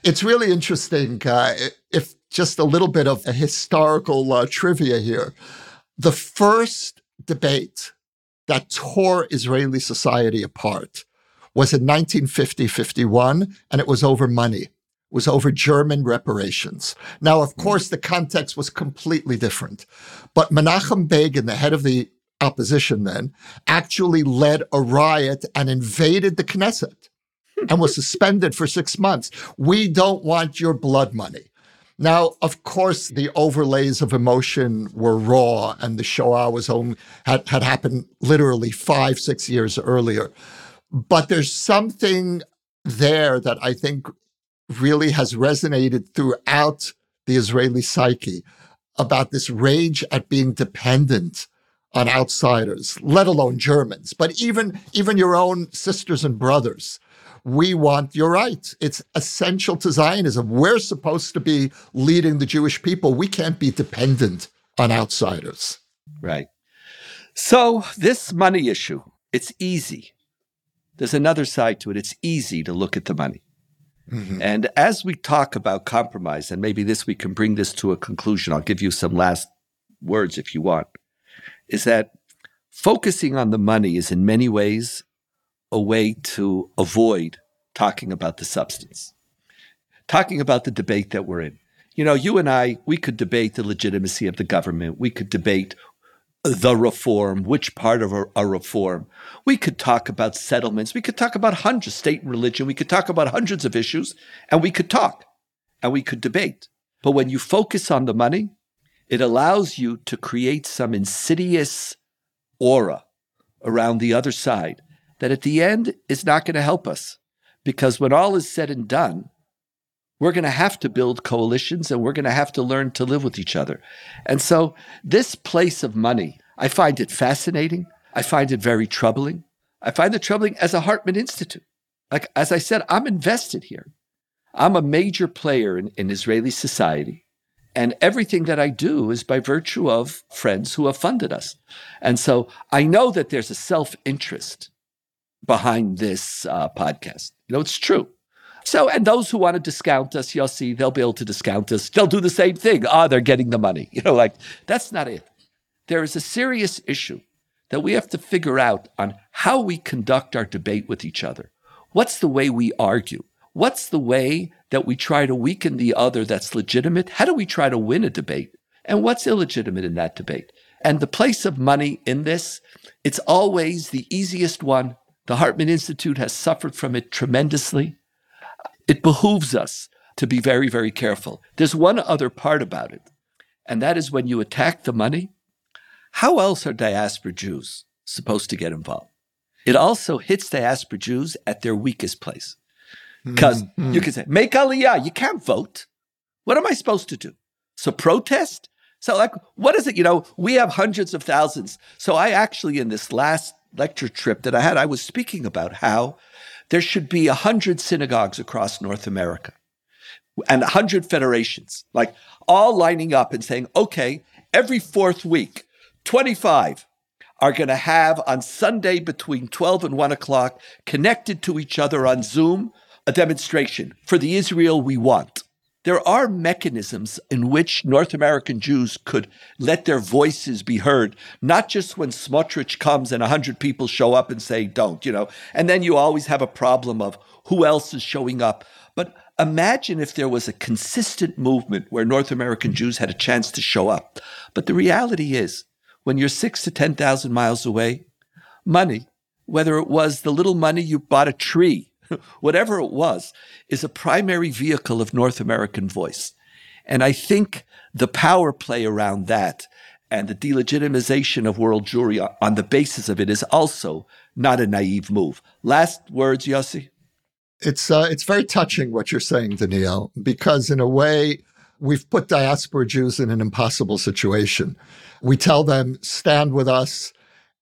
It's 0.05 0.23
really 0.23 0.53
interesting. 0.53 1.23
Uh, 1.27 1.55
if 1.93 2.15
just 2.31 2.59
a 2.59 2.65
little 2.65 2.89
bit 2.89 3.09
of 3.09 3.27
a 3.27 3.33
historical 3.33 4.33
uh, 4.33 4.47
trivia 4.51 4.99
here, 4.99 5.33
the 5.99 6.13
first 6.13 7.01
debate 7.27 7.93
that 8.47 8.71
tore 8.71 9.27
Israeli 9.31 9.81
society 9.81 10.43
apart 10.43 11.05
was 11.55 11.73
in 11.73 11.87
1950 11.87 12.67
51, 12.67 13.57
and 13.71 13.81
it 13.81 13.87
was 13.87 14.03
over 14.03 14.27
money. 14.27 14.63
It 14.63 14.71
was 15.11 15.29
over 15.29 15.53
German 15.53 16.03
reparations. 16.03 16.95
Now, 17.21 17.41
of 17.41 17.51
mm-hmm. 17.51 17.63
course, 17.63 17.89
the 17.89 17.99
context 17.99 18.57
was 18.57 18.71
completely 18.71 19.37
different. 19.37 19.87
But 20.35 20.51
Menachem 20.51 21.09
Begin, 21.09 21.47
the 21.47 21.55
head 21.55 21.73
of 21.73 21.85
the 21.85 22.11
opposition 22.41 23.05
then, 23.05 23.33
actually 23.67 24.23
led 24.23 24.65
a 24.73 24.81
riot 24.81 25.45
and 25.55 25.71
invaded 25.71 26.37
the 26.37 26.45
Knesset 26.45 27.09
and 27.69 27.81
was 27.81 27.95
suspended 28.01 28.55
for 28.55 28.67
six 28.67 28.99
months. 28.99 29.31
We 29.57 29.89
don't 29.89 30.25
want 30.25 30.61
your 30.61 30.75
blood 30.75 31.15
money. 31.15 31.51
Now, 31.99 32.33
of 32.43 32.65
course, 32.65 33.09
the 33.09 33.31
overlays 33.37 34.03
of 34.03 34.13
emotion 34.13 34.89
were 34.93 35.17
raw, 35.17 35.77
and 35.81 35.99
the 35.99 36.03
Shoah 36.03 36.51
was 36.51 36.69
only 36.69 36.97
had, 37.25 37.49
had 37.49 37.63
happened 37.63 38.07
literally 38.21 38.73
five, 38.73 39.19
six 39.19 39.49
years 39.49 39.79
earlier. 39.79 40.33
But 40.91 41.29
there's 41.29 41.53
something 41.53 42.43
there 42.85 43.39
that 43.41 43.59
I 43.63 43.75
think 43.75 44.09
really 44.81 45.13
has 45.13 45.35
resonated 45.35 46.15
throughout 46.15 46.93
the 47.27 47.37
Israeli 47.37 47.83
psyche 47.83 48.43
about 48.97 49.31
this 49.31 49.49
rage 49.51 50.05
at 50.11 50.29
being 50.29 50.53
dependent 50.53 51.47
on 51.93 52.09
outsiders, 52.09 53.01
let 53.03 53.27
alone 53.27 53.59
Germans, 53.59 54.13
but 54.15 54.41
even 54.41 54.81
even 54.93 55.17
your 55.17 55.37
own 55.37 55.71
sisters 55.73 56.25
and 56.25 56.39
brothers. 56.39 56.99
We 57.45 57.75
want 57.75 58.15
your 58.15 58.31
rights. 58.31 58.75
It's 58.81 59.03
essential 59.15 59.77
to 59.79 59.93
Zionism. 59.93 60.49
We're 60.49 60.79
supposed 60.79 61.35
to 61.35 61.41
be 61.41 61.71
leading 61.93 62.39
the 62.39 62.47
Jewish 62.47 62.83
people. 62.83 63.13
We 63.15 63.29
can't 63.29 63.59
be 63.59 63.71
dependent 63.71 64.49
on 64.79 64.91
outsiders. 64.91 65.79
Right. 66.21 66.47
So, 67.35 67.85
this 67.99 68.33
money 68.33 68.69
issue, 68.69 69.03
it's 69.33 69.53
easy. 69.59 70.13
There's 70.97 71.15
another 71.15 71.45
side 71.45 71.81
to 71.81 71.91
it. 71.91 71.97
It's 71.97 72.15
easy 72.23 72.63
to 72.63 72.73
look 72.73 72.97
at 72.97 73.07
the 73.07 73.15
money. 73.15 73.43
Mm-hmm. 74.11 74.41
And 74.41 74.69
as 74.77 75.05
we 75.05 75.15
talk 75.15 75.57
about 75.57 75.87
compromise, 75.87 76.51
and 76.51 76.63
maybe 76.63 76.83
this 76.83 77.07
we 77.07 77.15
can 77.15 77.33
bring 77.33 77.55
this 77.55 77.73
to 77.75 77.93
a 77.93 77.97
conclusion, 77.97 78.53
I'll 78.53 78.61
give 78.61 78.83
you 78.83 78.91
some 78.91 79.15
last 79.15 79.49
words 80.03 80.39
if 80.39 80.55
you 80.55 80.63
want, 80.63 80.87
is 81.69 81.85
that 81.85 82.11
focusing 82.71 83.37
on 83.37 83.51
the 83.51 83.59
money 83.59 83.97
is 83.97 84.13
in 84.13 84.25
many 84.25 84.49
ways 84.49 85.03
a 85.75 85.81
way 85.81 86.15
to 86.23 86.71
avoid 86.79 87.39
talking 87.75 88.13
about 88.13 88.37
the 88.37 88.45
substance, 88.45 89.13
talking 90.07 90.41
about 90.41 90.63
the 90.63 90.71
debate 90.71 91.11
that 91.11 91.27
we're 91.27 91.41
in. 91.41 91.59
You 91.97 92.05
know, 92.05 92.15
you 92.15 92.39
and 92.39 92.49
I, 92.49 92.79
we 92.87 92.97
could 92.97 93.17
debate 93.17 93.55
the 93.55 93.67
legitimacy 93.67 94.29
of 94.29 94.37
the 94.37 94.45
government. 94.45 95.01
We 95.01 95.11
could 95.11 95.29
debate 95.29 95.75
the 96.45 96.77
reform, 96.77 97.43
which 97.43 97.75
part 97.75 98.03
of 98.03 98.13
a, 98.13 98.27
a, 98.37 98.47
reform. 98.47 99.09
We 99.45 99.57
could 99.57 99.77
talk 99.77 100.09
about 100.09 100.37
settlements. 100.37 100.95
We 100.95 101.03
could 101.03 101.17
talk 101.17 101.35
about 101.35 101.55
hundreds, 101.55 101.97
state 101.97 102.23
and 102.23 102.31
religion. 102.31 102.67
We 102.67 102.75
could 102.75 102.89
talk 102.89 103.09
about 103.09 103.29
hundreds 103.29 103.65
of 103.65 103.75
issues, 103.75 104.15
and 104.51 104.63
we 104.63 104.71
could 104.71 104.89
talk 104.89 105.25
and 105.83 105.91
we 105.91 106.03
could 106.03 106.21
debate. 106.21 106.69
But 107.03 107.13
when 107.13 107.31
you 107.31 107.41
focus 107.41 107.91
on 107.91 108.05
the 108.05 108.15
money, 108.15 108.51
it 109.09 109.21
allows 109.21 109.77
you 109.77 109.97
to 110.05 110.17
create 110.17 110.67
some 110.67 110.95
insidious 110.95 111.97
aura 112.61 113.05
around 113.65 113.99
the 113.99 114.15
other 114.15 114.33
side 114.33 114.81
that 115.25 115.33
at 115.33 115.41
the 115.41 115.63
end 115.63 115.95
is 116.07 116.27
not 116.27 116.45
going 116.45 116.55
to 116.55 116.61
help 116.61 116.87
us. 116.87 117.17
Because 117.65 117.99
when 117.99 118.13
all 118.13 118.37
is 118.37 118.47
said 118.47 118.69
and 118.69 118.87
done, 118.87 119.31
we're 120.21 120.33
going 120.33 120.45
to 120.45 120.51
have 120.51 120.79
to 120.81 120.91
build 120.91 121.25
coalitions 121.25 121.91
and 121.91 122.03
we're 122.03 122.13
going 122.13 122.27
to 122.27 122.31
have 122.31 122.53
to 122.53 122.63
learn 122.63 122.91
to 122.91 123.07
live 123.07 123.25
with 123.25 123.39
each 123.39 123.57
other. 123.57 123.81
And 124.27 124.43
so, 124.43 124.75
this 125.03 125.35
place 125.35 125.83
of 125.83 125.97
money, 125.97 126.39
I 126.59 126.69
find 126.69 127.01
it 127.01 127.11
fascinating. 127.11 127.87
I 128.13 128.21
find 128.21 128.53
it 128.53 128.61
very 128.61 128.87
troubling. 128.87 129.45
I 129.81 129.93
find 129.93 130.15
it 130.15 130.21
troubling 130.21 130.59
as 130.59 130.75
a 130.75 130.83
Hartman 130.83 131.17
Institute. 131.17 131.65
Like, 132.13 132.29
as 132.37 132.53
I 132.53 132.59
said, 132.59 132.83
I'm 132.91 133.07
invested 133.07 133.65
here. 133.65 133.87
I'm 134.53 134.77
a 134.77 134.83
major 134.83 135.27
player 135.27 135.79
in, 135.79 135.89
in 135.97 136.11
Israeli 136.11 136.51
society. 136.51 137.25
And 137.75 137.95
everything 138.03 138.45
that 138.45 138.61
I 138.61 138.69
do 138.69 139.11
is 139.11 139.25
by 139.25 139.41
virtue 139.41 139.91
of 139.91 140.23
friends 140.31 140.75
who 140.75 140.85
have 140.85 140.99
funded 140.99 141.33
us. 141.33 141.57
And 142.03 142.19
so 142.19 142.49
I 142.71 142.83
know 142.83 143.11
that 143.13 143.31
there's 143.31 143.49
a 143.49 143.55
self 143.55 143.97
interest 144.05 144.69
behind 145.45 145.99
this 145.99 146.47
uh, 146.47 146.69
podcast. 146.71 147.33
You 147.49 147.55
know, 147.55 147.61
it's 147.61 147.79
true. 147.79 148.09
So, 148.65 148.89
and 148.89 149.05
those 149.05 149.31
who 149.31 149.39
want 149.39 149.55
to 149.55 149.61
discount 149.61 150.17
us, 150.17 150.35
you'll 150.35 150.49
see 150.49 150.73
they'll 150.73 150.91
be 150.91 151.03
able 151.03 151.13
to 151.15 151.25
discount 151.25 151.71
us. 151.71 151.91
They'll 151.91 152.07
do 152.07 152.21
the 152.21 152.31
same 152.31 152.57
thing. 152.57 152.87
Ah, 152.87 153.09
they're 153.09 153.21
getting 153.21 153.51
the 153.51 153.59
money. 153.59 153.89
You 153.93 154.03
know, 154.03 154.15
like 154.15 154.35
that's 154.67 154.91
not 154.91 155.09
it. 155.09 155.23
There 155.89 156.03
is 156.03 156.17
a 156.17 156.21
serious 156.21 156.81
issue 156.87 157.21
that 157.71 157.81
we 157.81 157.93
have 157.93 158.09
to 158.09 158.19
figure 158.19 158.59
out 158.59 158.89
on 158.99 159.15
how 159.33 159.61
we 159.61 159.77
conduct 159.77 160.35
our 160.35 160.45
debate 160.45 160.89
with 160.89 161.05
each 161.05 161.23
other. 161.23 161.51
What's 161.93 162.19
the 162.19 162.29
way 162.29 162.49
we 162.49 162.73
argue? 162.79 163.25
What's 163.53 163.89
the 163.89 164.01
way 164.01 164.53
that 164.71 164.87
we 164.87 164.97
try 164.97 165.27
to 165.27 165.35
weaken 165.35 165.77
the 165.77 165.95
other 165.95 166.25
that's 166.25 166.55
legitimate? 166.55 167.09
How 167.11 167.25
do 167.25 167.35
we 167.35 167.47
try 167.47 167.69
to 167.69 167.79
win 167.79 168.03
a 168.03 168.11
debate? 168.11 168.57
And 168.85 169.03
what's 169.03 169.27
illegitimate 169.27 169.85
in 169.85 169.95
that 169.95 170.17
debate? 170.17 170.53
And 170.83 171.01
the 171.01 171.07
place 171.07 171.45
of 171.45 171.57
money 171.57 172.01
in 172.05 172.25
this, 172.25 172.61
it's 173.05 173.21
always 173.21 173.91
the 173.91 174.07
easiest 174.15 174.63
one 174.63 174.97
The 175.27 175.37
Hartman 175.37 175.69
Institute 175.69 176.19
has 176.19 176.33
suffered 176.33 176.75
from 176.75 176.95
it 176.95 177.11
tremendously. 177.11 177.97
It 178.87 179.03
behooves 179.03 179.55
us 179.55 179.89
to 180.17 180.27
be 180.27 180.41
very, 180.41 180.69
very 180.69 180.91
careful. 180.91 181.43
There's 181.57 181.75
one 181.75 181.99
other 181.99 182.31
part 182.31 182.63
about 182.63 182.93
it, 182.93 183.03
and 183.67 183.81
that 183.81 183.97
is 183.97 184.11
when 184.11 184.27
you 184.27 184.41
attack 184.41 184.85
the 184.85 184.93
money, 184.93 185.31
how 186.13 186.39
else 186.39 186.67
are 186.67 186.73
diaspora 186.73 187.33
Jews 187.33 187.85
supposed 188.05 188.51
to 188.51 188.57
get 188.57 188.73
involved? 188.73 189.11
It 189.67 189.77
also 189.77 190.19
hits 190.19 190.51
diaspora 190.51 190.99
Jews 190.99 191.37
at 191.47 191.63
their 191.63 191.75
weakest 191.75 192.21
place. 192.21 192.57
Because 193.25 193.63
mm-hmm. 193.63 193.95
you 193.95 194.01
can 194.03 194.13
say, 194.13 194.25
make 194.27 194.53
aliyah, 194.53 195.05
you 195.05 195.11
can't 195.11 195.43
vote. 195.43 195.87
What 196.45 196.59
am 196.59 196.67
I 196.67 196.75
supposed 196.75 197.09
to 197.09 197.17
do? 197.17 197.33
So 197.75 197.91
protest? 197.91 198.69
So, 199.01 199.17
like, 199.17 199.33
what 199.55 199.75
is 199.75 199.87
it? 199.87 199.97
You 199.97 200.03
know, 200.03 200.25
we 200.37 200.55
have 200.55 200.71
hundreds 200.71 201.15
of 201.15 201.23
thousands. 201.23 201.79
So, 201.99 202.15
I 202.15 202.31
actually, 202.31 202.79
in 202.79 202.89
this 202.89 203.13
last 203.13 203.55
lecture 203.77 204.09
trip 204.09 204.43
that 204.43 204.55
I 204.55 204.61
had, 204.61 204.77
I 204.77 204.87
was 204.87 205.03
speaking 205.03 205.47
about 205.47 205.75
how 205.75 206.17
there 206.71 206.81
should 206.81 207.09
be 207.09 207.27
a 207.27 207.35
hundred 207.35 207.81
synagogues 207.81 208.39
across 208.39 208.81
North 208.81 209.07
America 209.07 209.53
and 210.49 210.63
a 210.63 210.69
hundred 210.69 211.07
federations, 211.07 211.85
like 211.93 212.15
all 212.49 212.77
lining 212.77 213.15
up 213.15 213.33
and 213.33 213.45
saying, 213.45 213.69
okay, 213.77 214.23
every 214.53 214.79
fourth 214.79 215.25
week, 215.25 215.65
25 216.05 216.87
are 217.41 217.53
going 217.53 217.69
to 217.69 217.77
have 217.77 218.21
on 218.27 218.43
Sunday 218.43 218.99
between 218.99 219.49
12 219.49 219.85
and 219.85 219.97
1 219.97 220.13
o'clock, 220.13 220.61
connected 220.87 221.43
to 221.43 221.59
each 221.59 221.79
other 221.79 222.07
on 222.07 222.23
Zoom, 222.23 222.73
a 223.07 223.13
demonstration 223.13 223.95
for 224.07 224.19
the 224.19 224.37
Israel 224.37 224.81
we 224.81 224.97
want. 224.97 225.44
There 225.85 226.07
are 226.09 226.29
mechanisms 226.29 227.21
in 227.31 227.51
which 227.51 227.85
North 227.85 228.15
American 228.15 228.59
Jews 228.59 228.97
could 228.97 229.29
let 229.59 229.85
their 229.85 229.99
voices 229.99 230.63
be 230.63 230.79
heard, 230.79 231.15
not 231.43 231.69
just 231.69 231.99
when 231.99 232.09
Smotrich 232.09 232.79
comes 232.79 233.13
and 233.13 233.21
100 233.21 233.59
people 233.59 233.87
show 233.87 234.15
up 234.15 234.31
and 234.31 234.41
say, 234.41 234.65
don't, 234.65 235.05
you 235.05 235.13
know, 235.13 235.29
and 235.53 235.69
then 235.69 235.83
you 235.83 235.97
always 235.97 236.27
have 236.27 236.41
a 236.41 236.47
problem 236.47 237.03
of 237.03 237.19
who 237.49 237.67
else 237.67 237.93
is 237.93 238.03
showing 238.03 238.41
up. 238.41 238.65
But 238.95 239.15
imagine 239.39 240.01
if 240.01 240.15
there 240.15 240.29
was 240.29 240.49
a 240.49 240.55
consistent 240.55 241.37
movement 241.37 241.87
where 241.91 242.07
North 242.07 242.33
American 242.33 242.73
Jews 242.73 242.97
had 242.97 243.11
a 243.11 243.15
chance 243.15 243.51
to 243.51 243.61
show 243.61 243.89
up. 243.89 244.21
But 244.55 244.65
the 244.65 244.75
reality 244.75 245.35
is, 245.35 245.65
when 246.05 246.17
you're 246.17 246.31
six 246.31 246.63
to 246.63 246.71
10,000 246.71 247.31
miles 247.31 247.67
away, 247.67 248.07
money, 248.65 249.07
whether 249.45 249.77
it 249.77 249.89
was 249.89 250.23
the 250.23 250.33
little 250.33 250.55
money 250.55 250.81
you 250.81 250.99
bought 250.99 251.29
a 251.29 251.33
tree 251.35 251.91
whatever 252.41 252.79
it 252.79 252.91
was, 252.91 253.33
is 253.69 253.85
a 253.85 253.89
primary 253.89 254.51
vehicle 254.51 255.01
of 255.01 255.15
North 255.15 255.41
American 255.41 255.89
voice. 255.89 256.33
And 256.87 257.03
I 257.03 257.13
think 257.13 257.65
the 257.93 258.09
power 258.09 258.53
play 258.53 258.85
around 258.85 259.27
that 259.27 259.67
and 260.11 260.29
the 260.29 260.35
delegitimization 260.35 261.49
of 261.49 261.59
world 261.59 261.87
Jewry 261.87 262.25
on 262.41 262.55
the 262.55 262.63
basis 262.63 263.09
of 263.09 263.21
it 263.21 263.31
is 263.31 263.43
also 263.45 264.07
not 264.37 264.61
a 264.61 264.67
naive 264.67 265.11
move. 265.11 265.43
Last 265.63 266.11
words, 266.11 266.47
Yossi? 266.47 266.91
It's, 267.61 267.91
uh, 267.91 268.07
it's 268.11 268.25
very 268.25 268.45
touching 268.45 268.93
what 268.93 269.11
you're 269.11 269.21
saying, 269.21 269.57
Donniel, 269.57 270.11
because 270.23 270.71
in 270.71 270.81
a 270.81 270.89
way, 270.89 271.39
we've 271.81 272.09
put 272.11 272.29
diaspora 272.29 272.87
Jews 272.87 273.19
in 273.19 273.31
an 273.31 273.41
impossible 273.41 273.99
situation. 273.99 274.77
We 275.23 275.37
tell 275.37 275.65
them, 275.65 275.99
stand 276.03 276.53
with 276.53 276.69
us. 276.69 277.13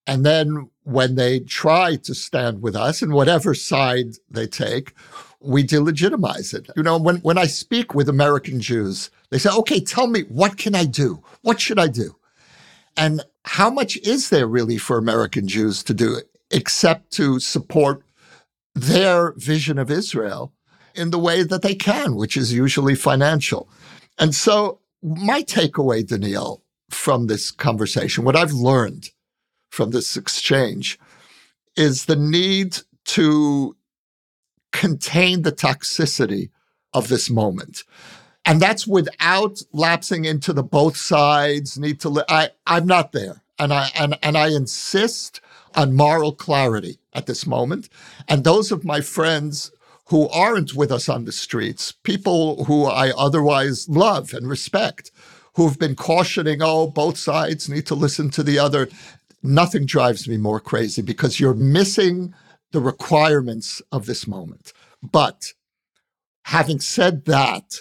And 0.07 0.27
then 0.27 0.69
when 0.85 1.15
they 1.15 1.41
try 1.41 1.97
to 1.97 2.15
stand 2.15 2.63
with 2.63 2.75
us 2.75 3.03
and 3.03 3.13
whatever 3.13 3.55
side 3.55 4.17
they 4.31 4.47
take, 4.47 4.95
we 5.41 5.65
delegitimize 5.65 6.55
it. 6.55 6.69
You 6.77 6.83
know, 6.83 6.99
when, 6.99 7.17
when 7.19 7.39
I 7.39 7.47
speak 7.47 7.95
with 7.95 8.09
American 8.09 8.61
Jews, 8.61 9.11
they 9.31 9.39
say, 9.39 9.51
okay, 9.51 9.81
tell 9.81 10.07
me, 10.07 10.23
what 10.23 10.57
can 10.57 10.75
I 10.75 10.85
do? 10.85 11.23
What 11.43 11.61
should 11.61 11.79
I 11.79 11.89
do? 11.89 12.17
And 12.97 13.23
how 13.45 13.71
much 13.71 13.97
is 13.99 14.31
there 14.31 14.47
really 14.47 14.79
for 14.79 14.99
American 14.99 15.49
Jews 15.49 15.83
to 15.85 15.95
do 15.95 16.21
except 16.51 17.11
to 17.13 17.41
support 17.41 18.03
their 18.75 19.33
vision 19.33 19.79
of 19.79 19.91
Israel 19.91 20.53
in 20.95 21.11
the 21.11 21.19
way 21.19 21.43
that 21.43 21.63
they 21.63 21.75
can, 21.75 22.15
which 22.15 22.37
is 22.37 22.53
usually 22.53 22.95
financial? 22.95 23.69
And 24.19 24.35
so 24.35 24.81
my 25.03 25.43
takeaway, 25.43 26.05
Donniel, 26.05 26.61
from 26.91 27.27
this 27.27 27.51
conversation, 27.51 28.25
what 28.25 28.37
I've 28.37 28.53
learned 28.53 29.11
from 29.73 29.91
this 29.91 30.17
exchange 30.19 30.99
is 31.77 32.05
the 32.05 32.17
need 32.17 32.79
to 33.07 33.75
contain 34.71 35.43
the 35.43 35.53
toxicity 35.53 36.51
of 36.93 37.09
this 37.09 37.31
moment. 37.31 37.83
And 38.45 38.61
that's 38.61 38.87
without 38.87 39.63
lapsing 39.73 40.27
into 40.27 40.53
the 40.53 40.63
both 40.63 40.97
sides 40.97 41.79
need 41.79 42.01
to 42.01 42.11
li- 42.11 42.25
I 42.29 42.51
I'm 42.67 42.87
not 42.87 43.13
there. 43.13 43.43
And 43.59 43.73
I 43.73 43.89
and 43.99 44.19
and 44.23 44.37
I 44.37 44.49
insist 44.49 45.41
on 45.75 45.95
moral 45.95 46.33
clarity 46.33 46.99
at 47.15 47.27
this 47.27 47.47
moment. 47.47 47.89
And 48.29 48.45
those 48.45 48.73
of 48.73 48.85
my 48.85 49.01
friends 49.01 49.71
who 50.07 50.29
aren't 50.29 50.75
with 50.75 50.93
us 50.93 51.09
on 51.09 51.25
the 51.25 51.33
streets, 51.33 51.93
people 51.93 52.65
who 52.65 52.85
I 52.85 53.11
otherwise 53.17 53.89
love 53.89 54.35
and 54.35 54.47
respect, 54.49 55.11
who've 55.55 55.79
been 55.79 55.95
cautioning, 55.95 56.59
oh, 56.61 56.89
both 56.89 57.17
sides 57.17 57.69
need 57.69 57.87
to 57.87 57.95
listen 57.95 58.31
to 58.31 58.43
the 58.43 58.59
other 58.59 58.89
nothing 59.43 59.87
drives 59.87 60.29
me 60.29 60.37
more 60.37 60.61
crazy 60.61 61.03
because 61.03 61.41
you're 61.41 61.55
missing 61.55 62.35
the 62.73 62.81
requirements 62.81 63.83
of 63.93 64.07
this 64.07 64.27
moment. 64.27 64.73
But 65.03 65.53
having 66.45 66.81
said 66.81 67.25
that, 67.27 67.77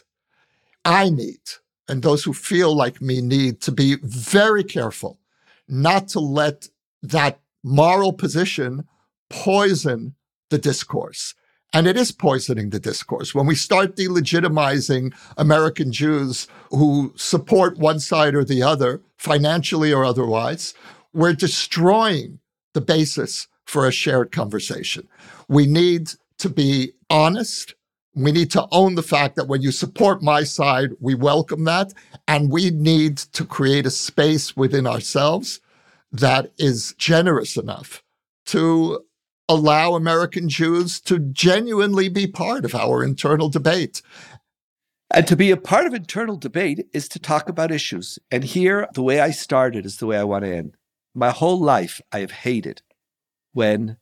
I 0.84 1.10
need, 1.10 1.42
and 1.88 2.02
those 2.02 2.24
who 2.24 2.34
feel 2.34 2.76
like 2.76 3.02
me 3.02 3.22
need 3.22 3.62
to 3.62 3.72
be 3.72 3.98
very 4.04 4.64
careful 4.64 5.20
not 5.68 6.08
to 6.10 6.20
let 6.20 6.68
that 7.02 7.40
moral 7.64 8.14
position 8.14 8.88
poison 9.30 10.16
the 10.50 10.58
discourse. 10.58 11.34
And 11.74 11.88
it 11.88 11.96
is 11.96 12.12
poisoning 12.12 12.72
the 12.72 12.80
discourse. 12.80 13.34
When 13.34 13.46
we 13.46 13.56
start 13.56 13.96
delegitimizing 13.96 15.14
American 15.38 15.94
Jews 15.94 16.48
who 16.70 17.14
support 17.16 17.78
one 17.78 18.02
side 18.02 18.36
or 18.36 18.44
the 18.44 18.62
other, 18.62 19.02
financially 19.18 19.94
or 19.94 20.04
otherwise, 20.04 20.74
we're 21.14 21.34
destroying 21.34 22.40
the 22.74 22.82
basis 22.82 23.48
for 23.66 23.88
a 23.88 23.92
shared 23.92 24.32
conversation. 24.32 25.08
We 25.48 25.66
need 25.66 26.12
to 26.40 26.50
be 26.50 26.94
honest. 27.10 27.76
We 28.16 28.32
need 28.32 28.52
to 28.52 28.68
own 28.72 28.96
the 28.96 29.04
fact 29.04 29.36
that 29.36 29.48
when 29.48 29.62
you 29.62 29.72
support 29.72 30.22
my 30.22 30.44
side, 30.44 30.92
we 31.00 31.16
welcome 31.16 31.64
that. 31.66 31.94
And 32.28 32.52
we 32.52 32.72
need 32.72 33.18
to 33.18 33.46
create 33.46 33.86
a 33.86 33.92
space 33.92 34.56
within 34.58 34.88
ourselves 34.88 35.60
that 36.12 36.52
is 36.58 36.94
generous 36.98 37.56
enough 37.56 38.04
to 38.48 39.06
allow 39.48 39.96
American 39.96 40.50
Jews 40.50 41.00
to 41.02 41.20
genuinely 41.20 42.10
be 42.10 42.28
part 42.28 42.66
of 42.66 42.76
our 42.76 43.04
internal 43.04 43.50
debate. 43.50 44.02
And 45.14 45.28
to 45.28 45.36
be 45.36 45.52
a 45.52 45.58
part 45.58 45.86
of 45.86 45.94
internal 45.94 46.38
debate 46.38 46.88
is 46.94 47.10
to 47.10 47.20
talk 47.20 47.50
about 47.50 47.72
issues. 47.72 48.18
And 48.32 48.44
here, 48.44 48.88
the 48.94 49.04
way 49.04 49.20
I 49.20 49.32
started 49.32 49.86
is 49.86 49.98
the 49.98 50.06
way 50.06 50.18
I 50.18 50.24
want 50.24 50.46
to 50.46 50.56
end. 50.56 50.78
My 51.14 51.32
whole 51.32 51.60
life, 51.60 52.02
I 52.12 52.20
have 52.20 52.32
hated 52.32 52.82
when 53.54 53.98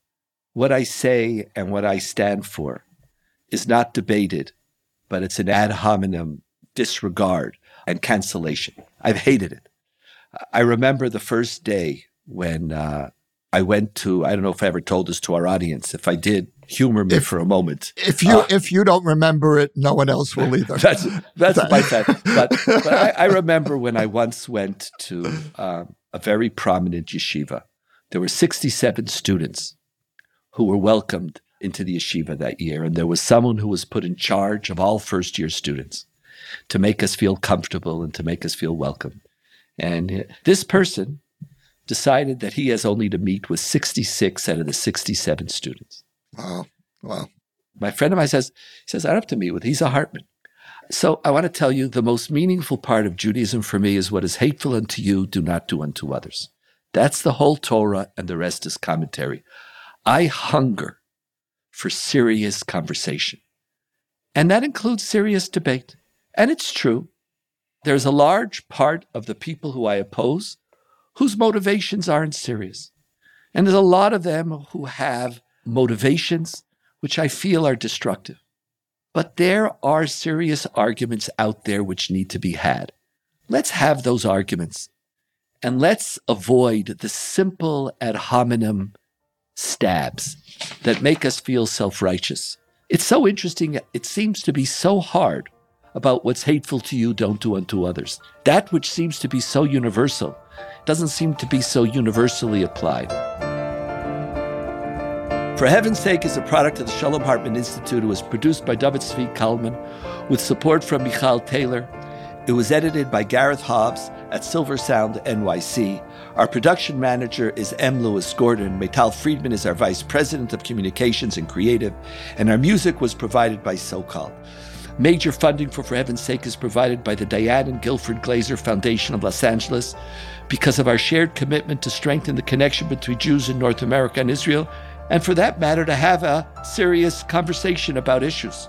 what 0.52 0.72
I 0.72 0.84
say 0.84 1.48
and 1.56 1.70
what 1.70 1.84
I 1.84 1.98
stand 1.98 2.46
for 2.46 2.84
is 3.50 3.66
not 3.66 3.94
debated, 3.94 4.52
but 5.08 5.22
it's 5.22 5.38
an 5.38 5.48
ad 5.48 5.72
hominem 5.72 6.42
disregard 6.74 7.56
and 7.86 8.00
cancellation. 8.00 8.74
I've 9.00 9.18
hated 9.18 9.52
it. 9.52 9.68
I 10.52 10.60
remember 10.60 11.08
the 11.08 11.18
first 11.18 11.64
day 11.64 12.04
when 12.26 12.70
uh, 12.70 13.10
I 13.52 13.62
went 13.62 13.94
to, 13.96 14.24
I 14.24 14.30
don't 14.30 14.42
know 14.42 14.52
if 14.52 14.62
I 14.62 14.68
ever 14.68 14.80
told 14.80 15.08
this 15.08 15.20
to 15.20 15.34
our 15.34 15.46
audience. 15.46 15.92
If 15.94 16.06
I 16.06 16.14
did, 16.14 16.52
humor 16.68 17.04
me 17.04 17.16
if, 17.16 17.26
for 17.26 17.38
a 17.38 17.44
moment. 17.44 17.92
If 17.96 18.22
you 18.22 18.40
uh, 18.40 18.46
if 18.48 18.70
you 18.70 18.84
don't 18.84 19.04
remember 19.04 19.58
it, 19.58 19.72
no 19.74 19.92
one 19.92 20.08
else 20.08 20.36
will 20.36 20.54
either. 20.56 20.76
That's 20.78 21.06
that's 21.34 21.58
my 21.70 21.82
bad. 21.90 22.06
But, 22.24 22.50
but 22.64 22.86
I, 22.86 23.10
I, 23.10 23.24
remember 23.24 23.76
when 23.76 23.96
I 23.96 24.06
once 24.06 24.48
went 24.48 24.90
to 25.00 25.32
um, 25.56 25.96
a 26.12 26.18
very 26.18 26.50
prominent 26.50 27.06
yeshiva. 27.08 27.62
There 28.10 28.20
were 28.20 28.28
67 28.28 29.06
students 29.06 29.76
who 30.52 30.64
were 30.64 30.76
welcomed 30.76 31.40
into 31.60 31.84
the 31.84 31.96
yeshiva 31.96 32.36
that 32.38 32.60
year, 32.60 32.82
and 32.82 32.94
there 32.94 33.06
was 33.06 33.20
someone 33.20 33.58
who 33.58 33.68
was 33.68 33.84
put 33.84 34.04
in 34.04 34.16
charge 34.16 34.70
of 34.70 34.80
all 34.80 34.98
first 34.98 35.38
year 35.38 35.48
students 35.48 36.06
to 36.68 36.78
make 36.78 37.02
us 37.02 37.14
feel 37.14 37.36
comfortable 37.36 38.02
and 38.02 38.14
to 38.14 38.22
make 38.22 38.44
us 38.44 38.54
feel 38.54 38.76
welcome. 38.76 39.20
And 39.78 40.10
uh, 40.10 40.22
this 40.44 40.64
person 40.64 41.20
decided 41.86 42.40
that 42.40 42.54
he 42.54 42.68
has 42.68 42.84
only 42.84 43.08
to 43.08 43.18
meet 43.18 43.50
with 43.50 43.60
66 43.60 44.48
out 44.48 44.58
of 44.58 44.66
the 44.66 44.72
67 44.72 45.48
students. 45.48 46.04
Wow. 46.36 46.66
Wow. 47.02 47.28
My 47.78 47.90
friend 47.90 48.12
of 48.12 48.18
mine 48.18 48.28
says, 48.28 48.52
he 48.86 48.90
says, 48.90 49.04
I 49.04 49.08
don't 49.08 49.16
have 49.16 49.26
to 49.28 49.36
meet 49.36 49.52
with, 49.52 49.62
he's 49.62 49.80
a 49.80 49.90
Hartman. 49.90 50.24
So 50.90 51.20
I 51.24 51.30
want 51.30 51.44
to 51.44 51.48
tell 51.48 51.70
you 51.70 51.86
the 51.86 52.02
most 52.02 52.32
meaningful 52.32 52.76
part 52.76 53.06
of 53.06 53.14
Judaism 53.14 53.62
for 53.62 53.78
me 53.78 53.94
is 53.94 54.10
what 54.10 54.24
is 54.24 54.36
hateful 54.36 54.74
unto 54.74 55.00
you, 55.00 55.24
do 55.24 55.40
not 55.40 55.68
do 55.68 55.82
unto 55.82 56.12
others. 56.12 56.50
That's 56.92 57.22
the 57.22 57.34
whole 57.34 57.56
Torah, 57.56 58.10
and 58.16 58.26
the 58.26 58.36
rest 58.36 58.66
is 58.66 58.76
commentary. 58.76 59.44
I 60.04 60.24
hunger 60.24 60.98
for 61.70 61.90
serious 61.90 62.64
conversation. 62.64 63.40
And 64.34 64.50
that 64.50 64.64
includes 64.64 65.04
serious 65.04 65.48
debate. 65.48 65.94
And 66.34 66.50
it's 66.50 66.72
true. 66.72 67.08
There's 67.84 68.04
a 68.04 68.10
large 68.10 68.68
part 68.68 69.06
of 69.14 69.26
the 69.26 69.34
people 69.36 69.72
who 69.72 69.86
I 69.86 69.94
oppose 69.94 70.56
whose 71.16 71.36
motivations 71.36 72.08
aren't 72.08 72.34
serious. 72.34 72.90
And 73.54 73.66
there's 73.66 73.74
a 73.74 73.80
lot 73.80 74.12
of 74.12 74.22
them 74.24 74.50
who 74.70 74.86
have 74.86 75.40
motivations 75.64 76.64
which 77.00 77.18
I 77.18 77.28
feel 77.28 77.66
are 77.66 77.76
destructive. 77.76 78.42
But 79.12 79.36
there 79.36 79.72
are 79.84 80.06
serious 80.06 80.66
arguments 80.74 81.28
out 81.38 81.64
there 81.64 81.82
which 81.82 82.10
need 82.10 82.30
to 82.30 82.38
be 82.38 82.52
had. 82.52 82.92
Let's 83.48 83.70
have 83.70 84.02
those 84.02 84.24
arguments 84.24 84.88
and 85.62 85.80
let's 85.80 86.18
avoid 86.28 86.98
the 87.00 87.08
simple 87.08 87.92
ad 88.00 88.16
hominem 88.16 88.94
stabs 89.56 90.36
that 90.84 91.02
make 91.02 91.24
us 91.24 91.40
feel 91.40 91.66
self 91.66 92.00
righteous. 92.00 92.56
It's 92.88 93.04
so 93.04 93.26
interesting. 93.26 93.78
It 93.92 94.06
seems 94.06 94.42
to 94.42 94.52
be 94.52 94.64
so 94.64 95.00
hard 95.00 95.50
about 95.94 96.24
what's 96.24 96.44
hateful 96.44 96.80
to 96.80 96.96
you, 96.96 97.12
don't 97.12 97.40
do 97.40 97.56
unto 97.56 97.84
others. 97.84 98.20
That 98.44 98.72
which 98.72 98.90
seems 98.90 99.18
to 99.20 99.28
be 99.28 99.40
so 99.40 99.64
universal 99.64 100.36
doesn't 100.86 101.08
seem 101.08 101.34
to 101.34 101.46
be 101.46 101.60
so 101.60 101.82
universally 101.82 102.62
applied. 102.62 103.10
For 105.60 105.66
Heaven's 105.66 105.98
Sake 105.98 106.24
is 106.24 106.38
a 106.38 106.40
product 106.40 106.80
of 106.80 106.86
the 106.86 106.92
Shalom 106.92 107.20
Hartman 107.20 107.54
Institute. 107.54 108.02
It 108.02 108.06
was 108.06 108.22
produced 108.22 108.64
by 108.64 108.74
David 108.74 109.02
Zvi 109.02 109.34
Kalman 109.34 109.76
with 110.30 110.40
support 110.40 110.82
from 110.82 111.02
Michal 111.02 111.38
Taylor. 111.38 111.86
It 112.46 112.52
was 112.52 112.72
edited 112.72 113.10
by 113.10 113.24
Gareth 113.24 113.60
Hobbs 113.60 114.10
at 114.30 114.42
Silver 114.42 114.78
Sound 114.78 115.16
NYC. 115.26 116.02
Our 116.36 116.48
production 116.48 116.98
manager 116.98 117.50
is 117.56 117.74
M. 117.74 118.02
Lewis 118.02 118.32
Gordon. 118.32 118.80
Maital 118.80 119.12
Friedman 119.12 119.52
is 119.52 119.66
our 119.66 119.74
vice 119.74 120.02
president 120.02 120.54
of 120.54 120.62
communications 120.62 121.36
and 121.36 121.46
creative. 121.46 121.92
And 122.38 122.48
our 122.48 122.56
music 122.56 123.02
was 123.02 123.12
provided 123.12 123.62
by 123.62 123.74
SoCal. 123.74 124.32
Major 124.98 125.30
funding 125.30 125.68
for 125.68 125.82
For 125.82 125.94
Heaven's 125.94 126.22
Sake 126.22 126.46
is 126.46 126.56
provided 126.56 127.04
by 127.04 127.14
the 127.14 127.26
Diane 127.26 127.68
and 127.68 127.82
Guilford 127.82 128.22
Glazer 128.22 128.58
Foundation 128.58 129.14
of 129.14 129.24
Los 129.24 129.44
Angeles 129.44 129.94
because 130.48 130.78
of 130.78 130.88
our 130.88 130.98
shared 130.98 131.34
commitment 131.34 131.82
to 131.82 131.90
strengthen 131.90 132.34
the 132.34 132.42
connection 132.42 132.88
between 132.88 133.18
Jews 133.18 133.50
in 133.50 133.58
North 133.58 133.82
America 133.82 134.20
and 134.20 134.30
Israel 134.30 134.66
and 135.10 135.24
for 135.24 135.34
that 135.34 135.60
matter, 135.60 135.84
to 135.84 135.94
have 135.94 136.22
a 136.22 136.46
serious 136.64 137.22
conversation 137.24 137.96
about 137.96 138.22
issues. 138.22 138.68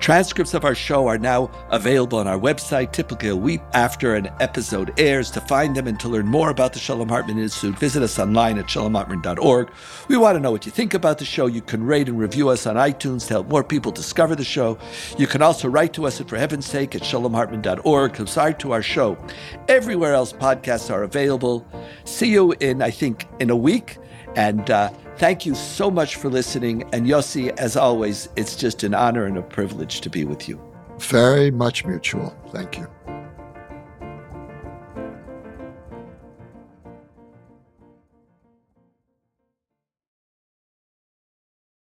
Transcripts 0.00 0.54
of 0.54 0.64
our 0.64 0.74
show 0.74 1.06
are 1.06 1.18
now 1.18 1.50
available 1.70 2.18
on 2.18 2.26
our 2.26 2.38
website, 2.38 2.92
typically 2.92 3.28
a 3.28 3.36
week 3.36 3.60
after 3.72 4.14
an 4.14 4.28
episode 4.40 4.92
airs. 4.98 5.30
To 5.30 5.40
find 5.40 5.74
them 5.74 5.86
and 5.86 5.98
to 6.00 6.08
learn 6.08 6.26
more 6.26 6.50
about 6.50 6.72
the 6.72 6.78
Shalom 6.78 7.08
Hartman 7.08 7.38
Institute, 7.38 7.78
visit 7.78 8.02
us 8.02 8.18
online 8.18 8.58
at 8.58 8.66
shalomhartman.org. 8.66 9.70
We 10.08 10.16
want 10.16 10.36
to 10.36 10.40
know 10.40 10.50
what 10.50 10.66
you 10.66 10.72
think 10.72 10.94
about 10.94 11.18
the 11.18 11.24
show. 11.24 11.46
You 11.46 11.62
can 11.62 11.84
rate 11.84 12.08
and 12.08 12.18
review 12.18 12.48
us 12.48 12.66
on 12.66 12.76
iTunes 12.76 13.26
to 13.28 13.34
help 13.34 13.48
more 13.48 13.64
people 13.64 13.92
discover 13.92 14.34
the 14.34 14.44
show. 14.44 14.78
You 15.16 15.26
can 15.26 15.42
also 15.42 15.68
write 15.68 15.92
to 15.94 16.06
us 16.06 16.20
at 16.20 16.28
For 16.28 16.36
Heaven's 16.36 16.66
Sake 16.66 16.94
at 16.94 17.02
shalomhartman.org. 17.02 18.16
Subscribe 18.16 18.58
to 18.58 18.72
our 18.72 18.82
show. 18.82 19.16
Everywhere 19.68 20.14
else 20.14 20.32
podcasts 20.32 20.90
are 20.90 21.04
available. 21.04 21.66
See 22.04 22.30
you 22.30 22.52
in, 22.60 22.82
I 22.82 22.90
think, 22.90 23.26
in 23.38 23.48
a 23.48 23.56
week. 23.56 23.98
And 24.36 24.68
uh, 24.68 24.90
Thank 25.16 25.46
you 25.46 25.54
so 25.54 25.90
much 25.90 26.16
for 26.16 26.28
listening. 26.28 26.82
And 26.92 27.06
Yossi, 27.06 27.56
as 27.56 27.76
always, 27.76 28.28
it's 28.36 28.56
just 28.56 28.82
an 28.82 28.94
honor 28.94 29.26
and 29.26 29.38
a 29.38 29.42
privilege 29.42 30.00
to 30.02 30.10
be 30.10 30.24
with 30.24 30.48
you. 30.48 30.60
Very 30.98 31.50
much 31.50 31.84
mutual. 31.84 32.36
Thank 32.52 32.78
you. 32.78 32.88